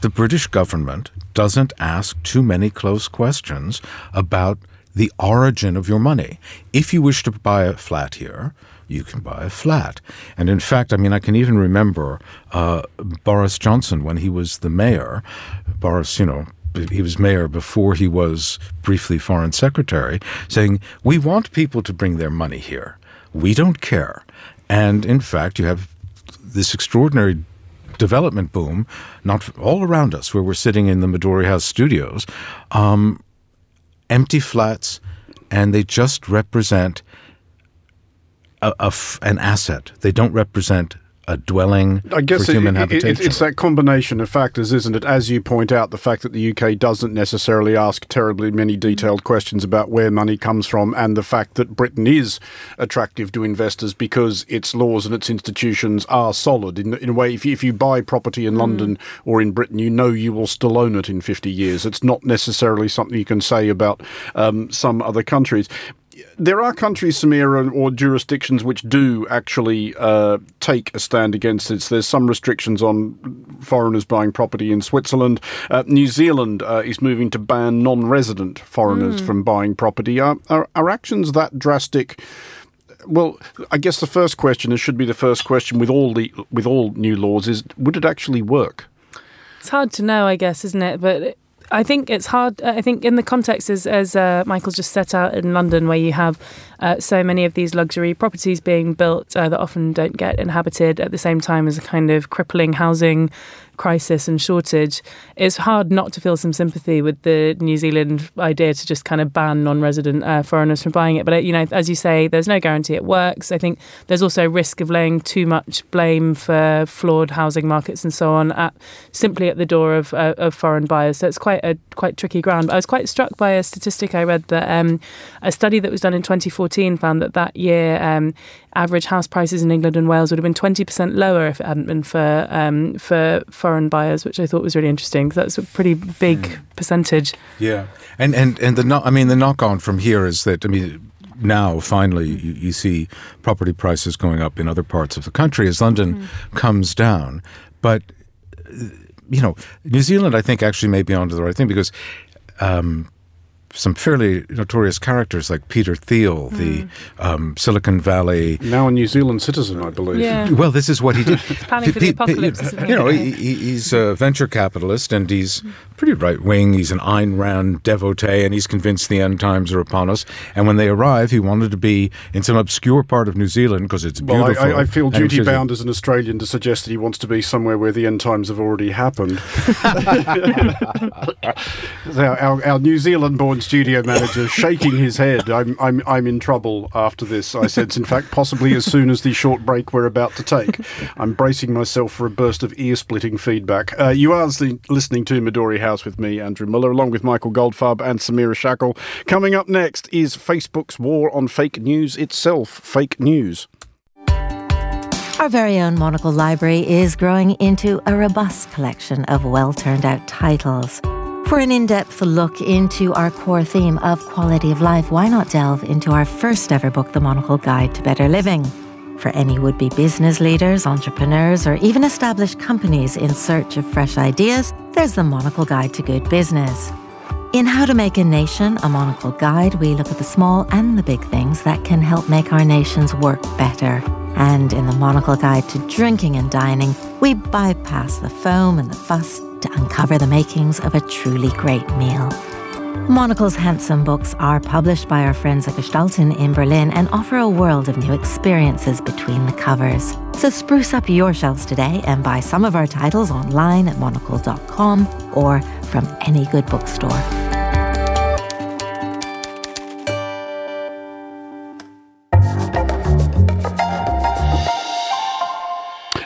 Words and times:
the 0.00 0.08
British 0.08 0.46
government 0.46 1.10
doesn't 1.34 1.72
ask 1.78 2.20
too 2.22 2.42
many 2.42 2.70
close 2.70 3.08
questions 3.08 3.82
about 4.12 4.58
the 4.94 5.12
origin 5.18 5.76
of 5.76 5.88
your 5.88 5.98
money. 5.98 6.38
If 6.72 6.92
you 6.92 7.02
wish 7.02 7.22
to 7.24 7.30
buy 7.30 7.64
a 7.64 7.74
flat 7.74 8.16
here, 8.16 8.54
you 8.88 9.04
can 9.04 9.20
buy 9.20 9.44
a 9.44 9.50
flat. 9.50 10.00
And 10.36 10.48
in 10.48 10.60
fact, 10.60 10.92
I 10.92 10.96
mean, 10.96 11.12
I 11.12 11.18
can 11.18 11.36
even 11.36 11.58
remember 11.58 12.20
uh, 12.52 12.82
Boris 13.22 13.58
Johnson 13.58 14.02
when 14.02 14.16
he 14.16 14.28
was 14.28 14.58
the 14.58 14.70
mayor. 14.70 15.22
Boris, 15.78 16.18
you 16.18 16.26
know, 16.26 16.46
he 16.86 17.02
was 17.02 17.18
mayor 17.18 17.48
before 17.48 17.94
he 17.94 18.08
was 18.08 18.58
briefly 18.82 19.18
foreign 19.18 19.52
secretary, 19.52 20.20
saying, 20.48 20.80
We 21.02 21.18
want 21.18 21.52
people 21.52 21.82
to 21.82 21.92
bring 21.92 22.16
their 22.16 22.30
money 22.30 22.58
here. 22.58 22.98
We 23.32 23.54
don't 23.54 23.80
care. 23.80 24.24
And 24.68 25.04
in 25.04 25.20
fact, 25.20 25.58
you 25.58 25.66
have 25.66 25.88
this 26.42 26.74
extraordinary 26.74 27.44
development 27.98 28.52
boom, 28.52 28.86
not 29.24 29.56
all 29.58 29.82
around 29.82 30.14
us, 30.14 30.32
where 30.32 30.42
we're 30.42 30.54
sitting 30.54 30.86
in 30.86 31.00
the 31.00 31.06
Midori 31.06 31.44
House 31.44 31.64
studios, 31.64 32.26
um, 32.70 33.22
empty 34.08 34.40
flats, 34.40 35.00
and 35.50 35.74
they 35.74 35.82
just 35.82 36.28
represent 36.28 37.02
a, 38.62 38.72
a 38.80 38.86
f- 38.86 39.18
an 39.22 39.38
asset. 39.38 39.92
They 40.00 40.12
don't 40.12 40.32
represent 40.32 40.96
a 41.28 41.36
dwelling 41.36 42.02
I 42.10 42.22
guess 42.22 42.46
for 42.46 42.52
human 42.52 42.74
it, 42.74 42.78
it, 42.78 42.80
habitation. 42.80 43.22
it, 43.22 43.26
it's 43.26 43.38
that 43.38 43.56
combination 43.56 44.20
of 44.20 44.30
factors, 44.30 44.72
isn't 44.72 44.96
it? 44.96 45.04
As 45.04 45.28
you 45.28 45.42
point 45.42 45.70
out, 45.70 45.90
the 45.90 45.98
fact 45.98 46.22
that 46.22 46.32
the 46.32 46.50
UK 46.50 46.78
doesn't 46.78 47.12
necessarily 47.12 47.76
ask 47.76 48.06
terribly 48.08 48.50
many 48.50 48.78
detailed 48.78 49.24
questions 49.24 49.62
about 49.62 49.90
where 49.90 50.10
money 50.10 50.38
comes 50.38 50.66
from, 50.66 50.94
and 50.94 51.16
the 51.16 51.22
fact 51.22 51.54
that 51.54 51.76
Britain 51.76 52.06
is 52.06 52.40
attractive 52.78 53.30
to 53.32 53.44
investors 53.44 53.92
because 53.92 54.46
its 54.48 54.74
laws 54.74 55.04
and 55.04 55.14
its 55.14 55.28
institutions 55.28 56.06
are 56.06 56.32
solid. 56.32 56.78
In, 56.78 56.94
in 56.94 57.10
a 57.10 57.12
way, 57.12 57.34
if 57.34 57.44
you, 57.44 57.52
if 57.52 57.62
you 57.62 57.74
buy 57.74 58.00
property 58.00 58.46
in 58.46 58.56
London 58.56 58.98
or 59.26 59.42
in 59.42 59.52
Britain, 59.52 59.78
you 59.78 59.90
know 59.90 60.08
you 60.08 60.32
will 60.32 60.46
still 60.46 60.78
own 60.78 60.96
it 60.96 61.10
in 61.10 61.20
50 61.20 61.50
years. 61.50 61.84
It's 61.84 62.02
not 62.02 62.24
necessarily 62.24 62.88
something 62.88 63.18
you 63.18 63.26
can 63.26 63.42
say 63.42 63.68
about 63.68 64.02
um, 64.34 64.70
some 64.70 65.02
other 65.02 65.22
countries 65.22 65.68
there 66.38 66.60
are 66.62 66.72
countries, 66.72 67.18
Samira, 67.18 67.72
or 67.72 67.90
jurisdictions 67.90 68.64
which 68.64 68.82
do 68.82 69.26
actually 69.28 69.94
uh, 69.98 70.38
take 70.60 70.94
a 70.94 71.00
stand 71.00 71.34
against 71.34 71.68
this. 71.68 71.88
There's 71.88 72.06
some 72.06 72.26
restrictions 72.26 72.82
on 72.82 73.56
foreigners 73.60 74.04
buying 74.04 74.32
property 74.32 74.72
in 74.72 74.80
Switzerland. 74.82 75.40
Uh, 75.70 75.84
New 75.86 76.06
Zealand 76.06 76.62
uh, 76.62 76.82
is 76.84 77.00
moving 77.02 77.30
to 77.30 77.38
ban 77.38 77.82
non-resident 77.82 78.58
foreigners 78.58 79.20
from 79.20 79.42
buying 79.42 79.74
property. 79.74 80.20
Are, 80.20 80.36
are, 80.48 80.68
are 80.74 80.90
actions 80.90 81.32
that 81.32 81.58
drastic? 81.58 82.20
Well, 83.06 83.38
I 83.70 83.78
guess 83.78 84.00
the 84.00 84.06
first 84.06 84.36
question, 84.36 84.72
and 84.72 84.80
should 84.80 84.96
be 84.96 85.06
the 85.06 85.14
first 85.14 85.44
question 85.44 85.78
with 85.78 85.90
all 85.90 86.14
the 86.14 86.32
with 86.50 86.66
all 86.66 86.92
new 86.92 87.16
laws, 87.16 87.48
is 87.48 87.62
would 87.76 87.96
it 87.96 88.04
actually 88.04 88.42
work? 88.42 88.86
It's 89.60 89.70
hard 89.70 89.92
to 89.92 90.02
know, 90.02 90.26
I 90.26 90.36
guess, 90.36 90.64
isn't 90.64 90.82
it? 90.82 91.00
But 91.00 91.36
I 91.70 91.82
think 91.82 92.08
it's 92.08 92.26
hard. 92.26 92.62
I 92.62 92.80
think 92.80 93.04
in 93.04 93.16
the 93.16 93.22
context 93.22 93.68
as 93.68 93.86
as 93.86 94.16
uh, 94.16 94.42
Michael's 94.46 94.76
just 94.76 94.92
set 94.92 95.14
out 95.14 95.34
in 95.34 95.52
London, 95.52 95.86
where 95.86 95.98
you 95.98 96.12
have 96.12 96.40
uh, 96.80 96.98
so 96.98 97.22
many 97.22 97.44
of 97.44 97.54
these 97.54 97.74
luxury 97.74 98.14
properties 98.14 98.60
being 98.60 98.94
built 98.94 99.36
uh, 99.36 99.48
that 99.48 99.60
often 99.60 99.92
don't 99.92 100.16
get 100.16 100.38
inhabited 100.38 101.00
at 101.00 101.10
the 101.10 101.18
same 101.18 101.40
time 101.40 101.68
as 101.68 101.76
a 101.76 101.82
kind 101.82 102.10
of 102.10 102.30
crippling 102.30 102.72
housing 102.72 103.30
crisis 103.78 104.28
and 104.28 104.40
shortage, 104.40 105.02
it's 105.36 105.56
hard 105.56 105.90
not 105.90 106.12
to 106.12 106.20
feel 106.20 106.36
some 106.36 106.52
sympathy 106.52 107.00
with 107.00 107.20
the 107.22 107.56
New 107.60 107.78
Zealand 107.78 108.30
idea 108.38 108.74
to 108.74 108.86
just 108.86 109.04
kind 109.04 109.20
of 109.20 109.32
ban 109.32 109.64
non-resident 109.64 110.22
uh, 110.24 110.42
foreigners 110.42 110.82
from 110.82 110.92
buying 110.92 111.16
it. 111.16 111.24
But 111.24 111.34
uh, 111.34 111.38
you 111.38 111.52
know, 111.52 111.66
as 111.72 111.88
you 111.88 111.94
say, 111.94 112.28
there's 112.28 112.48
no 112.48 112.60
guarantee 112.60 112.94
it 112.94 113.04
works. 113.04 113.50
I 113.50 113.58
think 113.58 113.78
there's 114.08 114.22
also 114.22 114.48
risk 114.48 114.80
of 114.80 114.90
laying 114.90 115.20
too 115.20 115.46
much 115.46 115.88
blame 115.90 116.34
for 116.34 116.84
flawed 116.86 117.30
housing 117.30 117.66
markets 117.66 118.04
and 118.04 118.12
so 118.12 118.32
on 118.32 118.52
at 118.52 118.74
simply 119.12 119.48
at 119.48 119.56
the 119.56 119.66
door 119.66 119.94
of, 119.94 120.12
uh, 120.12 120.34
of 120.36 120.54
foreign 120.54 120.84
buyers. 120.84 121.18
So 121.18 121.26
it's 121.26 121.38
quite 121.38 121.60
a 121.64 121.78
quite 121.94 122.16
tricky 122.16 122.42
ground. 122.42 122.66
But 122.66 122.74
I 122.74 122.76
was 122.76 122.86
quite 122.86 123.08
struck 123.08 123.36
by 123.36 123.52
a 123.52 123.62
statistic 123.62 124.14
I 124.14 124.24
read 124.24 124.44
that 124.48 124.68
um, 124.68 125.00
a 125.42 125.52
study 125.52 125.78
that 125.80 125.90
was 125.90 126.00
done 126.00 126.14
in 126.14 126.22
2014 126.22 126.96
found 126.96 127.22
that 127.22 127.34
that 127.34 127.56
year 127.56 128.02
um, 128.02 128.34
average 128.74 129.06
house 129.06 129.26
prices 129.26 129.62
in 129.62 129.70
England 129.70 129.96
and 129.96 130.08
Wales 130.08 130.30
would 130.30 130.38
have 130.38 130.42
been 130.42 130.54
20% 130.54 131.16
lower 131.16 131.46
if 131.46 131.60
it 131.60 131.66
hadn't 131.66 131.86
been 131.86 132.02
for 132.02 132.46
um, 132.50 132.98
for 132.98 133.42
foreign 133.68 133.90
buyers, 133.90 134.24
which 134.24 134.40
I 134.40 134.46
thought 134.46 134.62
was 134.62 134.74
really 134.74 134.88
interesting. 134.88 135.28
Because 135.28 135.42
that's 135.42 135.58
a 135.58 135.62
pretty 135.62 135.94
big 135.94 136.58
percentage. 136.76 137.34
Yeah, 137.58 137.86
and 138.18 138.34
and 138.34 138.58
and 138.60 138.76
the 138.76 138.84
no- 138.84 139.02
I 139.04 139.10
mean 139.10 139.28
the 139.28 139.36
knock 139.36 139.62
on 139.62 139.78
from 139.78 139.98
here 139.98 140.24
is 140.26 140.44
that 140.44 140.64
I 140.64 140.68
mean 140.68 141.10
now 141.40 141.80
finally 141.80 142.28
you, 142.28 142.52
you 142.54 142.72
see 142.72 143.08
property 143.42 143.72
prices 143.72 144.16
going 144.16 144.40
up 144.40 144.58
in 144.58 144.68
other 144.68 144.82
parts 144.82 145.16
of 145.18 145.24
the 145.24 145.30
country 145.30 145.68
as 145.68 145.80
London 145.80 146.28
comes 146.54 146.94
down, 146.94 147.42
but 147.82 148.02
uh, 148.66 148.88
you 149.28 149.42
know 149.42 149.54
New 149.84 150.02
Zealand 150.02 150.34
I 150.34 150.42
think 150.42 150.62
actually 150.62 150.88
may 150.88 151.02
be 151.02 151.14
onto 151.14 151.34
the 151.36 151.42
right 151.42 151.56
thing 151.56 151.68
because. 151.68 151.92
Um, 152.60 153.08
some 153.78 153.94
fairly 153.94 154.44
notorious 154.50 154.98
characters 154.98 155.48
like 155.50 155.68
Peter 155.68 155.94
Thiel, 155.94 156.48
the 156.50 156.86
um, 157.20 157.56
Silicon 157.56 158.00
Valley 158.00 158.58
Now 158.60 158.88
a 158.88 158.90
New 158.90 159.06
Zealand 159.06 159.40
citizen, 159.40 159.80
I 159.82 159.90
believe. 159.90 160.18
Yeah. 160.20 160.50
well, 160.60 160.72
this 160.72 160.88
is 160.88 161.00
what 161.00 161.14
he 161.16 161.22
did. 161.24 161.38
Planning 161.68 161.92
for 161.92 162.00
the 162.00 162.06
Pe- 162.06 162.12
pe- 162.12 162.24
apocalypse, 162.24 162.60
isn't 162.60 162.84
he? 162.84 162.90
You 162.90 162.96
know, 162.96 163.06
he, 163.06 163.30
he- 163.30 163.54
he's 163.54 163.92
a 163.92 164.14
venture 164.16 164.48
capitalist 164.48 165.12
and 165.12 165.30
he's 165.30 165.62
pretty 165.98 166.14
right 166.14 166.40
wing. 166.40 166.72
He's 166.72 166.92
an 166.92 167.00
Ayn 167.00 167.38
Rand 167.38 167.82
devotee 167.82 168.44
and 168.44 168.54
he's 168.54 168.66
convinced 168.66 169.08
the 169.08 169.20
end 169.20 169.40
times 169.40 169.72
are 169.72 169.80
upon 169.80 170.08
us. 170.08 170.24
And 170.54 170.66
when 170.66 170.76
they 170.76 170.88
arrive, 170.88 171.30
he 171.30 171.40
wanted 171.40 171.70
to 171.72 171.76
be 171.76 172.10
in 172.32 172.42
some 172.42 172.56
obscure 172.56 173.02
part 173.02 173.28
of 173.28 173.36
New 173.36 173.48
Zealand 173.48 173.82
because 173.82 174.04
it's 174.04 174.22
Well, 174.22 174.46
beautiful. 174.46 174.64
I, 174.64 174.70
I, 174.70 174.80
I 174.80 174.84
feel 174.84 175.10
duty 175.10 175.42
bound 175.42 175.70
as 175.70 175.80
an 175.80 175.88
Australian 175.88 176.38
to 176.38 176.46
suggest 176.46 176.84
that 176.84 176.92
he 176.92 176.96
wants 176.96 177.18
to 177.18 177.26
be 177.26 177.42
somewhere 177.42 177.76
where 177.76 177.92
the 177.92 178.06
end 178.06 178.20
times 178.20 178.48
have 178.48 178.60
already 178.60 178.92
happened. 178.92 179.42
So 182.12 182.24
our, 182.24 182.40
our, 182.40 182.66
our 182.66 182.78
New 182.78 182.98
Zealand-born 182.98 183.60
studio 183.60 184.02
manager 184.02 184.48
shaking 184.48 184.96
his 184.96 185.16
head. 185.16 185.50
I'm, 185.50 185.76
I'm, 185.78 186.02
I'm 186.06 186.26
in 186.26 186.40
trouble 186.40 186.90
after 186.94 187.24
this. 187.24 187.54
I 187.54 187.66
sense, 187.66 187.96
in 187.96 188.04
fact, 188.04 188.30
possibly 188.30 188.74
as 188.74 188.84
soon 188.84 189.10
as 189.10 189.22
the 189.22 189.32
short 189.32 189.66
break 189.66 189.92
we're 189.92 190.06
about 190.06 190.34
to 190.36 190.42
take. 190.42 190.80
I'm 191.16 191.34
bracing 191.34 191.72
myself 191.72 192.12
for 192.12 192.26
a 192.26 192.30
burst 192.30 192.62
of 192.62 192.72
ear-splitting 192.78 193.38
feedback. 193.38 193.98
Uh, 194.00 194.08
you 194.08 194.32
are 194.32 194.46
listening 194.46 195.24
to 195.26 195.40
Midori 195.40 195.78
House 195.88 196.04
with 196.04 196.18
me, 196.18 196.38
Andrew 196.38 196.66
Muller, 196.66 196.90
along 196.90 197.10
with 197.10 197.24
Michael 197.24 197.50
Goldfarb 197.50 198.02
and 198.02 198.18
Samira 198.18 198.54
Shackle. 198.54 198.94
Coming 199.26 199.54
up 199.54 199.68
next 199.68 200.06
is 200.12 200.36
Facebook's 200.36 200.98
war 200.98 201.34
on 201.34 201.48
fake 201.48 201.80
news 201.80 202.14
itself. 202.16 202.68
Fake 202.68 203.18
news. 203.18 203.68
Our 205.38 205.48
very 205.48 205.78
own 205.78 205.98
Monocle 205.98 206.32
Library 206.32 206.86
is 206.86 207.16
growing 207.16 207.52
into 207.52 208.02
a 208.06 208.14
robust 208.14 208.70
collection 208.72 209.24
of 209.26 209.46
well 209.46 209.72
turned 209.72 210.04
out 210.04 210.28
titles. 210.28 211.00
For 211.48 211.58
an 211.58 211.72
in 211.72 211.86
depth 211.86 212.20
look 212.20 212.60
into 212.60 213.14
our 213.14 213.30
core 213.30 213.64
theme 213.64 213.96
of 213.98 214.20
quality 214.26 214.70
of 214.70 214.82
life, 214.82 215.10
why 215.10 215.28
not 215.28 215.48
delve 215.48 215.84
into 215.84 216.10
our 216.10 216.26
first 216.26 216.70
ever 216.70 216.90
book, 216.90 217.12
The 217.12 217.20
Monocle 217.20 217.56
Guide 217.56 217.94
to 217.94 218.02
Better 218.02 218.28
Living? 218.28 218.70
For 219.18 219.30
any 219.30 219.58
would 219.58 219.76
be 219.76 219.88
business 219.88 220.38
leaders, 220.38 220.86
entrepreneurs, 220.86 221.66
or 221.66 221.74
even 221.76 222.04
established 222.04 222.60
companies 222.60 223.16
in 223.16 223.34
search 223.34 223.76
of 223.76 223.84
fresh 223.84 224.16
ideas, 224.16 224.72
there's 224.92 225.14
The 225.14 225.24
Monocle 225.24 225.64
Guide 225.64 225.92
to 225.94 226.02
Good 226.02 226.30
Business. 226.30 226.92
In 227.52 227.66
How 227.66 227.84
to 227.84 227.94
Make 227.94 228.16
a 228.16 228.22
Nation, 228.22 228.78
a 228.84 228.88
monocle 228.88 229.32
guide, 229.32 229.74
we 229.76 229.96
look 229.96 230.08
at 230.08 230.18
the 230.18 230.24
small 230.24 230.68
and 230.70 230.96
the 230.96 231.02
big 231.02 231.24
things 231.24 231.62
that 231.62 231.84
can 231.84 232.00
help 232.00 232.28
make 232.28 232.52
our 232.52 232.64
nations 232.64 233.12
work 233.12 233.42
better. 233.58 234.00
And 234.36 234.72
in 234.72 234.86
the 234.86 234.92
Monocle 234.92 235.34
Guide 235.34 235.68
to 235.70 235.78
Drinking 235.88 236.36
and 236.36 236.48
Dining, 236.48 236.94
we 237.18 237.34
bypass 237.34 238.18
the 238.18 238.30
foam 238.30 238.78
and 238.78 238.88
the 238.88 238.96
fuss 238.96 239.40
to 239.40 239.72
uncover 239.72 240.16
the 240.16 240.28
makings 240.28 240.78
of 240.78 240.94
a 240.94 241.00
truly 241.00 241.48
great 241.56 241.88
meal. 241.96 242.28
Monocle's 243.08 243.56
handsome 243.56 244.04
books 244.04 244.34
are 244.38 244.60
published 244.60 245.08
by 245.08 245.22
our 245.22 245.34
friends 245.34 245.66
at 245.66 245.74
Gestalten 245.74 246.38
in 246.38 246.52
Berlin 246.52 246.90
and 246.92 247.08
offer 247.10 247.36
a 247.36 247.48
world 247.48 247.88
of 247.88 247.96
new 247.96 248.12
experiences 248.12 249.00
between 249.00 249.46
the 249.46 249.52
covers. 249.52 250.14
So 250.34 250.50
spruce 250.50 250.94
up 250.94 251.08
your 251.08 251.34
shelves 251.34 251.64
today 251.66 252.02
and 252.04 252.22
buy 252.22 252.40
some 252.40 252.64
of 252.64 252.76
our 252.76 252.86
titles 252.86 253.30
online 253.30 253.88
at 253.88 253.98
monocle.com 253.98 255.08
or 255.34 255.60
from 255.82 256.06
any 256.20 256.46
good 256.46 256.66
bookstore. 256.66 257.47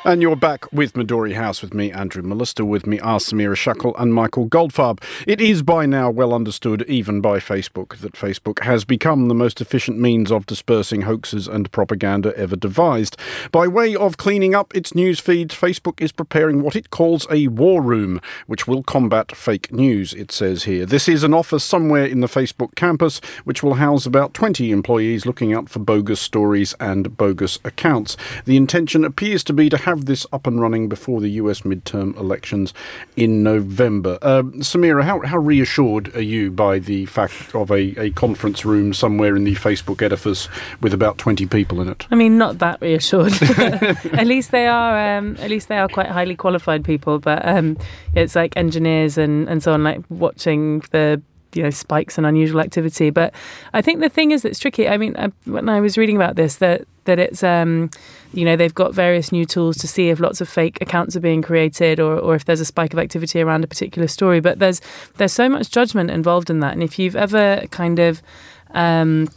And 0.05 0.21
you're 0.21 0.35
back 0.35 0.73
with 0.73 0.95
Midori 0.95 1.35
House 1.35 1.63
with 1.63 1.75
me, 1.75 1.93
Andrew 1.93 2.25
Muller, 2.25 2.65
with 2.65 2.89
me 2.89 2.99
are 2.99 3.21
Samira 3.21 3.55
Shackle 3.57 3.95
and 3.97 4.13
Michael 4.13 4.49
Goldfarb. 4.49 5.01
It 5.29 5.41
is 5.41 5.63
by 5.63 5.87
now 5.87 6.11
well 6.11 6.35
understood, 6.35 6.83
even 6.89 7.21
by 7.21 7.39
Facebook, 7.39 7.99
that 7.99 8.15
Facebook 8.15 8.65
has 8.65 8.85
become 8.85 9.29
the 9.29 9.35
most 9.35 9.61
efficient 9.61 10.01
means 10.01 10.33
of 10.33 10.45
dispersing 10.45 11.03
hoaxes 11.03 11.47
and 11.47 11.71
propaganda 11.71 12.37
ever 12.37 12.57
devised. 12.57 13.17
By 13.53 13.69
way 13.69 13.95
of 13.95 14.17
cleaning 14.17 14.57
up 14.57 14.75
its 14.75 14.93
news 14.93 15.21
feeds, 15.21 15.55
Facebook 15.55 16.01
is 16.01 16.11
preparing 16.11 16.63
what 16.63 16.75
it 16.75 16.91
calls 16.91 17.29
a 17.31 17.47
war 17.47 17.81
room, 17.81 18.21
which 18.49 18.67
will 18.67 18.83
combat 18.83 19.37
fake 19.37 19.71
news, 19.71 20.15
it 20.15 20.33
says 20.33 20.65
here. 20.65 20.85
This 20.85 21.09
is 21.09 21.23
an 21.23 21.33
office 21.33 21.63
somewhere 21.63 22.07
in 22.07 22.19
the 22.19 22.27
Facebook 22.27 22.75
campus, 22.75 23.21
which 23.45 23.63
will 23.63 23.75
house 23.75 24.05
about 24.05 24.35
20 24.35 24.73
employees 24.73 25.27
looking 25.27 25.55
out 25.55 25.69
for 25.69 25.79
bogus 25.79 26.21
stories 26.21 26.75
and 26.81 27.17
bogus 27.17 27.61
accounts. 27.63 28.17
The 28.47 28.57
intention 28.57 29.05
appears 29.05 29.45
to 29.45 29.53
be 29.53 29.69
to 29.69 29.77
have 29.77 29.92
this 30.01 30.27
up 30.33 30.47
and 30.47 30.61
running 30.61 30.89
before 30.89 31.21
the 31.21 31.31
US 31.31 31.61
midterm 31.63 32.17
elections 32.17 32.75
in 33.17 33.43
November. 33.43 34.19
Um, 34.23 34.53
Samira, 34.55 35.05
how, 35.05 35.21
how 35.21 35.39
reassured 35.39 36.15
are 36.17 36.23
you 36.23 36.51
by 36.51 36.79
the 36.79 37.07
fact 37.07 37.55
of 37.55 37.71
a, 37.71 37.99
a 38.01 38.11
conference 38.11 38.65
room 38.65 38.93
somewhere 38.93 39.37
in 39.37 39.45
the 39.45 39.55
Facebook 39.55 40.03
edifice 40.03 40.49
with 40.81 40.93
about 40.93 41.19
20 41.19 41.47
people 41.47 41.81
in 41.81 41.89
it? 41.89 42.07
I 42.11 42.15
mean, 42.15 42.39
not 42.39 42.59
that 42.59 42.81
reassured. 42.81 43.33
at 43.43 44.27
least 44.27 44.51
they 44.51 44.67
are. 44.67 45.19
Um, 45.19 45.37
at 45.39 45.51
least 45.51 45.69
they 45.69 45.79
are 45.79 45.89
quite 45.89 46.09
highly 46.09 46.37
qualified 46.37 46.85
people. 46.85 47.19
But 47.19 47.47
um, 47.47 47.77
it's 48.15 48.35
like 48.35 48.57
engineers 48.57 49.19
and, 49.19 49.49
and 49.49 49.63
so 49.63 49.73
on, 49.73 49.85
like 49.85 50.01
watching 50.09 50.81
the 50.91 51.23
you 51.55 51.63
know 51.63 51.71
spikes 51.71 52.19
and 52.19 52.27
unusual 52.27 52.61
activity. 52.61 53.11
But 53.11 53.35
I 53.73 53.83
think 53.83 54.01
the 54.01 54.09
thing 54.09 54.31
is 54.31 54.43
that's 54.43 54.59
tricky. 54.59 54.89
I 54.89 54.97
mean, 54.97 55.15
I, 55.17 55.31
when 55.45 55.69
I 55.69 55.81
was 55.81 55.99
reading 55.99 56.17
about 56.17 56.37
this, 56.37 56.57
that 56.57 56.87
that 57.05 57.19
it's 57.19 57.43
um, 57.43 57.91
you 58.33 58.45
know 58.45 58.57
they've 58.57 58.75
got 58.75 58.95
various 58.95 59.33
new 59.33 59.45
tools 59.45 59.77
to 59.79 59.89
see 59.89 60.09
if 60.09 60.21
lots 60.21 60.41
of 60.41 60.49
fake 60.49 60.79
accounts 60.81 61.17
are 61.17 61.21
being 61.21 61.43
created 61.43 62.01
or, 62.01 62.19
or 62.19 62.35
if 62.35 62.45
there's 62.45 62.61
a 62.61 62.65
spike 62.65 62.93
of 62.93 62.99
activity 62.99 63.41
around 63.41 63.65
a 63.65 63.67
particular 63.67 64.09
story. 64.09 64.41
But 64.41 64.59
there's 64.59 64.81
there's 65.17 65.33
so 65.33 65.49
much 65.49 65.71
judgment 65.71 66.11
involved 66.11 66.51
in 66.51 66.61
that, 66.61 66.73
and 66.73 66.83
if 66.83 66.99
you've 66.99 67.17
ever 67.17 67.65
kind 67.71 67.99
of 67.99 68.23
um, 68.71 69.29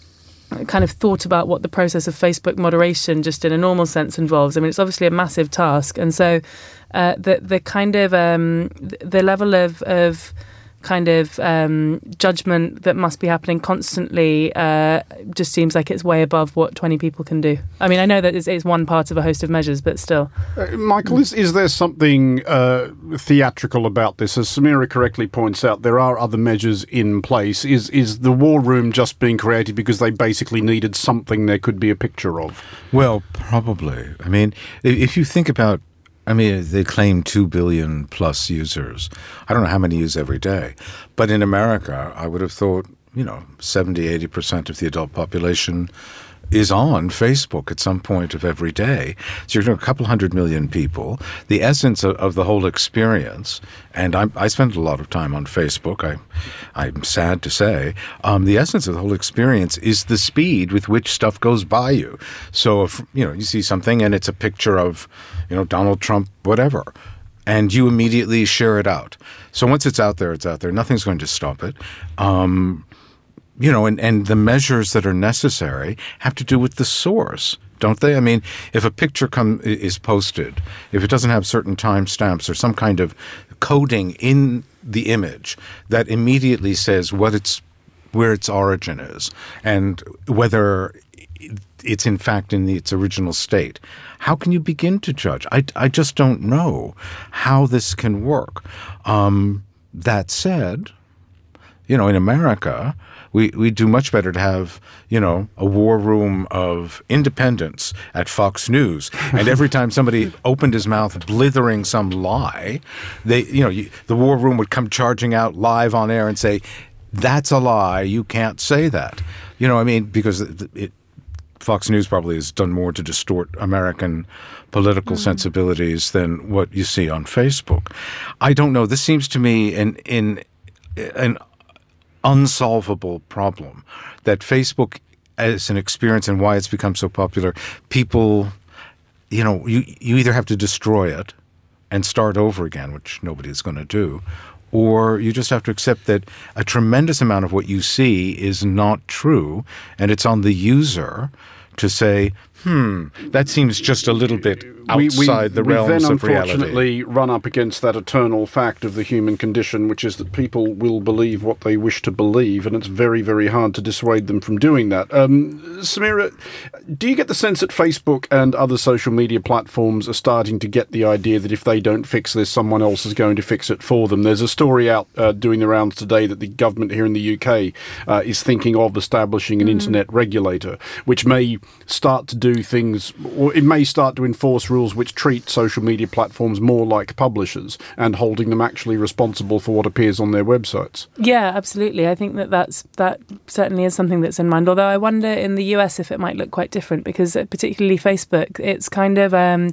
kind 0.68 0.84
of 0.84 0.92
thought 0.92 1.26
about 1.26 1.48
what 1.48 1.62
the 1.62 1.70
process 1.70 2.08
of 2.08 2.16
Facebook 2.16 2.58
moderation, 2.58 3.24
just 3.24 3.44
in 3.44 3.52
a 3.52 3.58
normal 3.58 3.86
sense, 3.86 4.18
involves. 4.18 4.56
I 4.56 4.62
mean, 4.62 4.70
it's 4.70 4.80
obviously 4.80 5.08
a 5.08 5.12
massive 5.12 5.50
task, 5.50 5.98
and 5.98 6.14
so 6.14 6.42
uh, 6.94 7.16
the 7.18 7.40
the 7.42 7.60
kind 7.60 7.96
of 7.96 8.14
um, 8.14 8.70
the 8.78 9.22
level 9.24 9.54
of 9.56 9.82
of 9.84 10.34
kind 10.86 11.08
of 11.08 11.38
um, 11.40 12.00
judgment 12.18 12.84
that 12.84 12.96
must 12.96 13.20
be 13.20 13.28
happening 13.28 13.60
constantly 13.60 14.56
uh, 14.56 15.02
just 15.36 15.52
seems 15.52 15.76
like 15.76 15.92
it's 15.92 16.04
way 16.04 16.22
above 16.22 16.56
what 16.56 16.76
20 16.76 16.98
people 16.98 17.26
can 17.26 17.42
do. 17.42 17.58
I 17.82 17.88
mean, 17.88 18.00
I 18.00 18.06
know 18.06 18.22
that 18.22 18.36
it's, 18.36 18.48
it's 18.48 18.64
one 18.64 18.86
part 18.86 19.12
of 19.12 19.18
a 19.18 19.22
host 19.22 19.44
of 19.44 19.50
measures, 19.50 19.82
but 19.82 20.00
still. 20.00 20.32
Uh, 20.56 20.68
Michael, 20.78 21.18
is, 21.18 21.34
is 21.34 21.54
there 21.54 21.68
something 21.68 22.46
uh, 22.46 22.92
theatrical 23.18 23.86
about 23.86 24.20
this? 24.20 24.38
As 24.38 24.48
Samira 24.48 24.90
correctly 24.90 25.28
points 25.28 25.66
out, 25.66 25.82
there 25.82 26.00
are 26.00 26.18
other 26.18 26.38
measures 26.38 26.84
in 26.86 27.22
place. 27.22 27.66
Is, 27.66 27.90
is 27.90 28.20
the 28.20 28.32
war 28.32 28.62
room 28.62 28.92
just 28.92 29.20
being 29.20 29.38
created 29.38 29.76
because 29.76 29.98
they 30.00 30.12
basically 30.12 30.62
needed 30.62 30.96
something 30.96 31.48
there 31.48 31.60
could 31.60 31.80
be 31.80 31.90
a 31.90 31.96
picture 31.96 32.40
of? 32.40 32.64
Well, 32.94 33.24
probably. 33.34 34.14
I 34.20 34.30
mean, 34.30 34.54
if 34.84 35.18
you 35.18 35.26
think 35.26 35.50
about 35.50 35.82
I 36.28 36.34
mean, 36.34 36.64
they 36.70 36.84
claim 36.84 37.24
2 37.24 37.48
billion 37.48 38.06
plus 38.08 38.50
users. 38.50 39.10
I 39.48 39.54
don't 39.54 39.64
know 39.64 39.70
how 39.70 39.78
many 39.78 39.98
use 39.98 40.18
every 40.18 40.40
day. 40.40 40.76
But 41.16 41.30
in 41.30 41.44
America, 41.44 42.12
I 42.16 42.28
would 42.28 42.42
have 42.42 42.52
thought, 42.52 42.88
you 43.14 43.24
know, 43.24 43.44
70, 43.60 44.02
80% 44.28 44.70
of 44.70 44.80
the 44.80 44.88
adult 44.88 45.14
population 45.14 45.90
is 46.52 46.72
on 46.72 47.10
Facebook 47.10 47.72
at 47.72 47.80
some 47.80 48.00
point 48.00 48.34
of 48.34 48.46
every 48.46 48.72
day. 48.72 49.16
So 49.48 49.60
you're 49.60 49.74
a 49.74 49.78
couple 49.78 50.06
hundred 50.06 50.34
million 50.34 50.68
people. 50.68 51.20
The 51.48 51.62
essence 51.62 52.04
of, 52.04 52.16
of 52.18 52.36
the 52.36 52.44
whole 52.44 52.66
experience, 52.66 53.62
and 53.94 54.16
I, 54.16 54.28
I 54.36 54.48
spend 54.48 54.76
a 54.76 54.82
lot 54.82 55.00
of 55.00 55.10
time 55.10 55.34
on 55.34 55.46
Facebook. 55.46 56.04
I, 56.04 56.20
I'm 56.76 57.04
sad 57.04 57.42
to 57.44 57.50
say, 57.50 57.96
um, 58.24 58.46
the 58.46 58.58
essence 58.58 58.88
of 58.88 58.94
the 58.94 59.00
whole 59.00 59.14
experience 59.14 59.78
is 59.80 60.06
the 60.06 60.18
speed 60.18 60.72
with 60.72 60.88
which 60.88 61.12
stuff 61.12 61.40
goes 61.40 61.64
by 61.64 61.92
you. 61.92 62.18
So 62.52 62.84
if 62.84 63.02
you 63.14 63.26
know 63.26 63.34
you 63.34 63.42
see 63.42 63.62
something 63.62 64.02
and 64.02 64.14
it's 64.14 64.28
a 64.28 64.34
picture 64.34 64.78
of, 64.78 65.08
you 65.50 65.56
know, 65.56 65.66
Donald 65.66 66.02
Trump, 66.02 66.30
whatever. 66.44 66.84
And 67.48 67.72
you 67.72 67.88
immediately 67.88 68.44
share 68.46 68.80
it 68.80 68.88
out. 68.88 69.18
So 69.52 69.68
once 69.68 69.86
it's 69.86 70.00
out 70.00 70.18
there, 70.18 70.34
it's 70.34 70.48
out 70.48 70.62
there. 70.62 70.72
Nothing's 70.72 71.04
going 71.04 71.20
to 71.20 71.28
stop 71.28 71.64
it. 71.64 71.76
Um, 72.18 72.84
you 73.60 73.72
know, 73.72 73.86
and, 73.86 74.00
and 74.00 74.28
the 74.28 74.36
measures 74.36 74.94
that 74.94 75.06
are 75.06 75.14
necessary 75.14 75.98
have 76.20 76.36
to 76.36 76.44
do 76.44 76.60
with 76.60 76.76
the 76.76 76.86
source, 76.86 77.58
don't 77.80 78.00
they? 78.00 78.16
I 78.16 78.20
mean, 78.20 78.42
if 78.74 78.84
a 78.84 78.92
picture 78.92 79.28
come 79.28 79.62
is 79.64 79.98
posted, 79.98 80.62
if 80.92 81.04
it 81.04 81.10
doesn't 81.10 81.30
have 81.30 81.46
certain 81.46 81.76
timestamps 81.76 82.50
or 82.50 82.54
some 82.54 82.74
kind 82.74 83.00
of 83.00 83.16
coding 83.60 84.12
in 84.20 84.64
the 84.84 85.10
image 85.10 85.58
that 85.90 86.08
immediately 86.08 86.74
says 86.74 87.12
what 87.12 87.34
its 87.34 87.62
where 88.12 88.32
its 88.32 88.48
origin 88.48 89.00
is 89.00 89.30
and 89.64 90.02
whether 90.28 90.94
it's 91.84 92.06
in 92.06 92.18
fact 92.18 92.54
in 92.54 92.66
the, 92.66 92.76
its 92.76 92.94
original 92.94 93.34
state. 93.34 93.80
How 94.20 94.36
can 94.36 94.52
you 94.52 94.60
begin 94.60 95.00
to 95.00 95.14
judge? 95.14 95.46
I, 95.52 95.66
I 95.76 95.88
just 95.88 96.16
don't 96.16 96.42
know 96.42 96.96
how 97.32 97.66
this 97.68 97.94
can 97.94 98.24
work. 98.24 98.64
Um, 99.06 99.64
that 99.94 100.32
said, 100.32 100.92
you 101.88 101.98
know, 101.98 102.08
in 102.08 102.16
America, 102.16 102.96
we, 103.36 103.50
we 103.50 103.70
do 103.70 103.86
much 103.86 104.14
better 104.14 104.32
to 104.32 104.40
have, 104.40 104.80
you 105.10 105.20
know, 105.20 105.50
a 105.58 105.66
war 105.66 105.98
room 105.98 106.48
of 106.52 107.04
independence 107.10 107.94
at 108.14 108.30
Fox 108.30 108.70
News. 108.70 109.12
And 109.34 109.50
every 109.50 109.68
time 109.68 109.92
somebody 109.92 110.32
opened 110.46 110.74
his 110.74 110.88
mouth 110.88 111.26
blithering 111.28 111.84
some 111.84 112.12
lie, 112.12 112.80
they, 113.26 113.44
you 113.44 113.62
know, 113.62 113.70
you, 113.70 113.90
the 114.08 114.16
war 114.16 114.38
room 114.38 114.56
would 114.56 114.70
come 114.70 114.90
charging 114.90 115.34
out 115.34 115.54
live 115.54 115.94
on 115.94 116.10
air 116.10 116.30
and 116.30 116.40
say, 116.40 116.62
that's 117.12 117.52
a 117.52 117.58
lie. 117.58 118.04
You 118.04 118.24
can't 118.24 118.62
say 118.62 118.88
that. 118.88 119.22
You 119.58 119.68
know, 119.68 119.80
I 119.80 119.84
mean, 119.84 120.06
because 120.06 120.40
it, 120.40 120.70
it 120.74 120.94
Fox 121.60 121.90
News 121.90 122.08
probably 122.08 122.36
has 122.36 122.54
done 122.54 122.72
more 122.72 122.94
to 122.94 123.04
distort 123.04 123.50
American 123.60 124.26
political 124.72 125.18
mm. 125.18 125.20
sensibilities 125.20 126.12
than 126.12 126.50
what 126.50 126.74
you 126.74 126.86
see 126.86 127.10
on 127.10 127.26
Facebook. 127.26 127.92
I 128.40 128.54
don't 128.54 128.72
know. 128.72 128.86
This 128.86 129.02
seems 129.02 129.28
to 129.30 129.40
me 129.40 129.76
an 129.76 129.98
in 130.06 130.42
an 131.18 131.38
unsolvable 132.26 133.20
problem 133.30 133.86
that 134.26 134.40
Facebook 134.40 134.98
as 135.38 135.70
an 135.70 135.78
experience 135.78 136.28
and 136.28 136.42
why 136.42 136.58
it's 136.58 136.68
become 136.68 136.96
so 136.96 137.08
popular, 137.08 137.54
people, 137.90 138.48
you 139.30 139.44
know, 139.44 139.66
you, 139.68 139.84
you 140.00 140.18
either 140.18 140.34
have 140.34 140.46
to 140.46 140.56
destroy 140.56 141.18
it 141.18 141.34
and 141.92 142.06
start 142.06 142.36
over 142.36 142.66
again, 142.66 142.92
which 142.94 143.22
nobody 143.22 143.50
is 143.50 143.62
going 143.62 143.76
to 143.76 143.86
do, 143.86 144.22
or 144.72 145.20
you 145.20 145.32
just 145.32 145.50
have 145.50 145.64
to 145.64 145.72
accept 145.72 146.06
that 146.06 146.24
a 146.56 146.64
tremendous 146.64 147.22
amount 147.22 147.46
of 147.46 147.54
what 147.54 147.70
you 147.70 147.82
see 147.82 148.32
is 148.32 148.66
not 148.66 149.06
true 149.08 149.64
and 150.00 150.12
it's 150.12 150.26
on 150.26 150.42
the 150.42 150.54
user 150.54 151.30
to 151.78 151.90
say, 151.90 152.32
hmm, 152.64 153.08
that 153.30 153.50
seems 153.50 153.80
just 153.80 154.08
a 154.08 154.14
little 154.14 154.38
bit 154.38 154.64
outside 154.90 155.52
we, 155.52 155.56
the 155.56 155.64
realms 155.64 156.04
then 156.04 156.12
of 156.12 156.24
reality. 156.24 156.52
unfortunately 156.52 157.04
run 157.04 157.30
up 157.30 157.46
against 157.46 157.82
that 157.82 157.96
eternal 157.96 158.46
fact 158.46 158.86
of 158.86 158.96
the 158.96 159.04
human 159.04 159.38
condition, 159.38 159.88
which 159.88 160.04
is 160.04 160.18
that 160.18 160.32
people 160.32 160.74
will 160.74 161.00
believe 161.00 161.44
what 161.44 161.62
they 161.62 161.78
wish 161.78 162.02
to 162.04 162.12
believe, 162.12 162.66
and 162.66 162.76
it's 162.76 162.88
very, 162.88 163.22
very 163.22 163.48
hard 163.48 163.74
to 163.76 163.82
dissuade 163.82 164.28
them 164.28 164.42
from 164.42 164.58
doing 164.58 164.90
that. 164.90 165.12
Um, 165.14 165.60
Samira, 165.80 166.34
do 166.98 167.10
you 167.10 167.16
get 167.16 167.28
the 167.28 167.36
sense 167.36 167.60
that 167.60 167.72
Facebook 167.72 168.28
and 168.32 168.56
other 168.56 168.78
social 168.78 169.12
media 169.12 169.40
platforms 169.40 170.08
are 170.08 170.14
starting 170.14 170.60
to 170.60 170.68
get 170.68 170.92
the 170.92 171.04
idea 171.04 171.40
that 171.40 171.52
if 171.52 171.64
they 171.64 171.80
don't 171.80 172.06
fix 172.06 172.34
this, 172.34 172.50
someone 172.50 172.82
else 172.82 173.06
is 173.06 173.14
going 173.14 173.36
to 173.36 173.42
fix 173.42 173.70
it 173.70 173.82
for 173.82 174.08
them? 174.08 174.24
There's 174.24 174.42
a 174.42 174.48
story 174.48 174.90
out 174.90 175.08
uh, 175.18 175.32
doing 175.32 175.60
the 175.60 175.68
rounds 175.68 175.96
today 175.96 176.28
that 176.28 176.40
the 176.40 176.48
government 176.48 176.92
here 176.92 177.06
in 177.06 177.14
the 177.14 177.36
UK 177.36 177.74
uh, 178.08 178.22
is 178.26 178.44
thinking 178.44 178.76
of 178.76 178.98
establishing 178.98 179.62
an 179.62 179.68
mm. 179.68 179.72
internet 179.72 180.12
regulator, 180.12 180.78
which 181.06 181.26
may 181.26 181.58
start 181.86 182.28
to 182.28 182.36
do 182.36 182.55
things, 182.64 183.14
or 183.38 183.56
it 183.56 183.64
may 183.64 183.84
start 183.84 184.16
to 184.16 184.26
enforce 184.26 184.70
rules 184.70 184.96
which 184.96 185.16
treat 185.16 185.50
social 185.50 185.84
media 185.84 186.08
platforms 186.08 186.60
more 186.62 186.86
like 186.86 187.16
publishers 187.16 187.78
and 187.98 188.16
holding 188.16 188.50
them 188.50 188.62
actually 188.62 188.98
responsible 188.98 189.60
for 189.60 189.76
what 189.76 189.86
appears 189.86 190.20
on 190.20 190.32
their 190.32 190.46
websites. 190.46 191.08
Yeah, 191.18 191.52
absolutely. 191.56 192.08
I 192.08 192.16
think 192.16 192.36
that 192.36 192.50
that's 192.50 192.84
that 192.98 193.20
certainly 193.48 193.84
is 193.84 193.96
something 193.96 194.22
that's 194.22 194.40
in 194.40 194.50
mind. 194.50 194.70
Although 194.70 194.88
I 194.88 194.98
wonder 194.98 195.28
in 195.28 195.56
the 195.56 195.66
US 195.76 196.00
if 196.00 196.12
it 196.12 196.20
might 196.20 196.36
look 196.36 196.52
quite 196.52 196.72
different 196.72 197.04
because 197.04 197.36
uh, 197.36 197.46
particularly 197.46 197.98
Facebook, 197.98 198.60
it's 198.60 198.90
kind 198.90 199.18
of 199.18 199.34
um, 199.34 199.72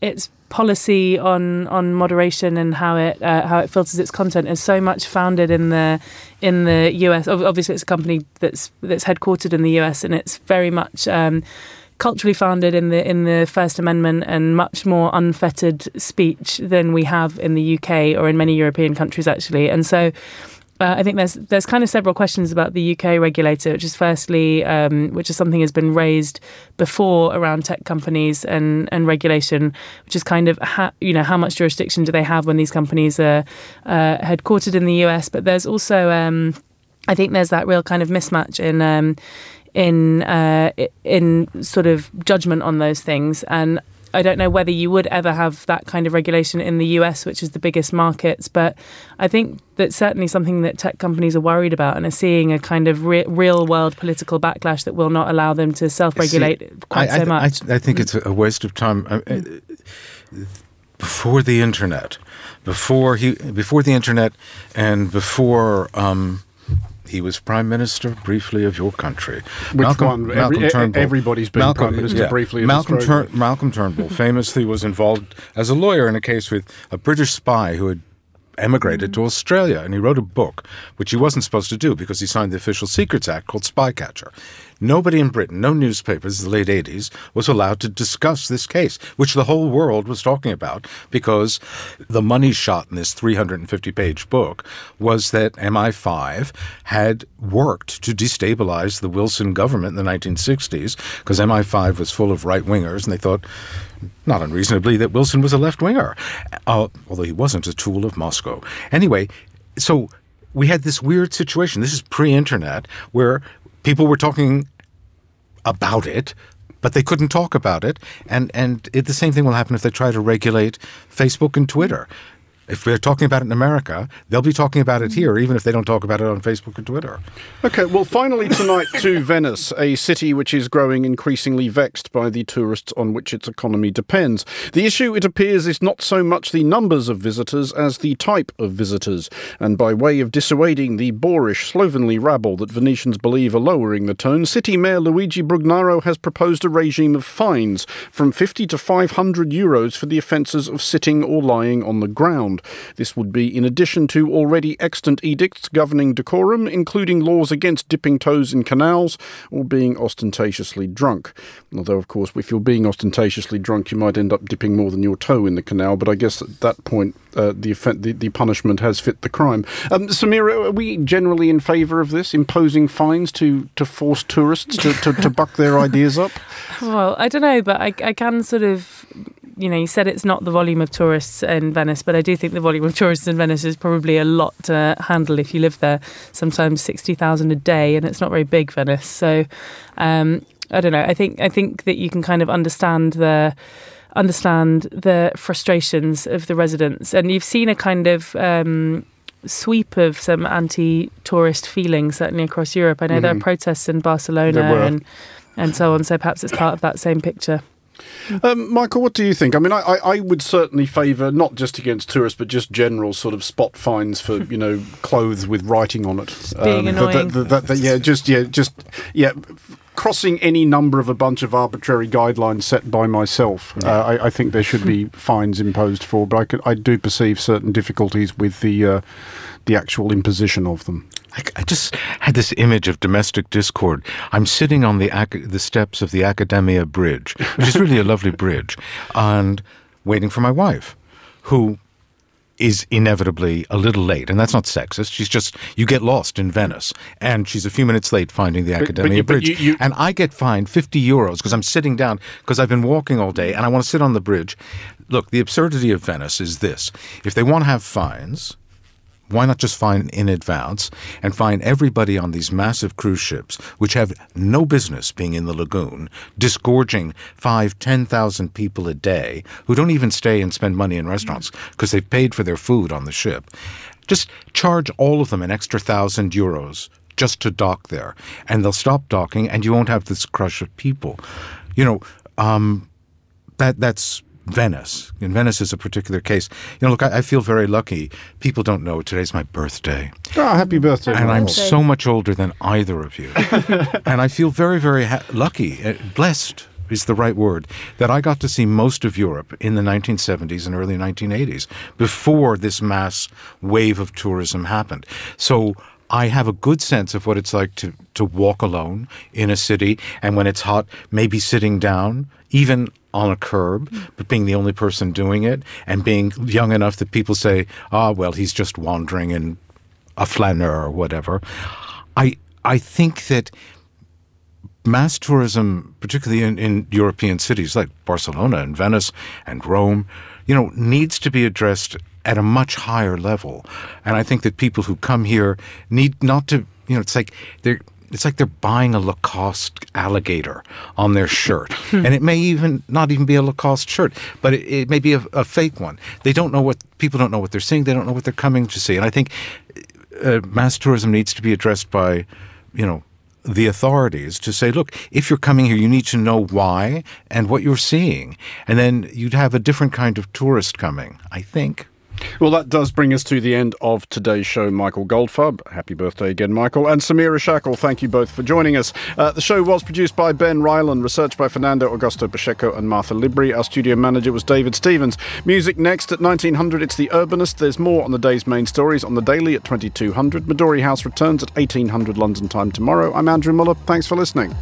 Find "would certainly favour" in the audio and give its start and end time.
210.20-211.30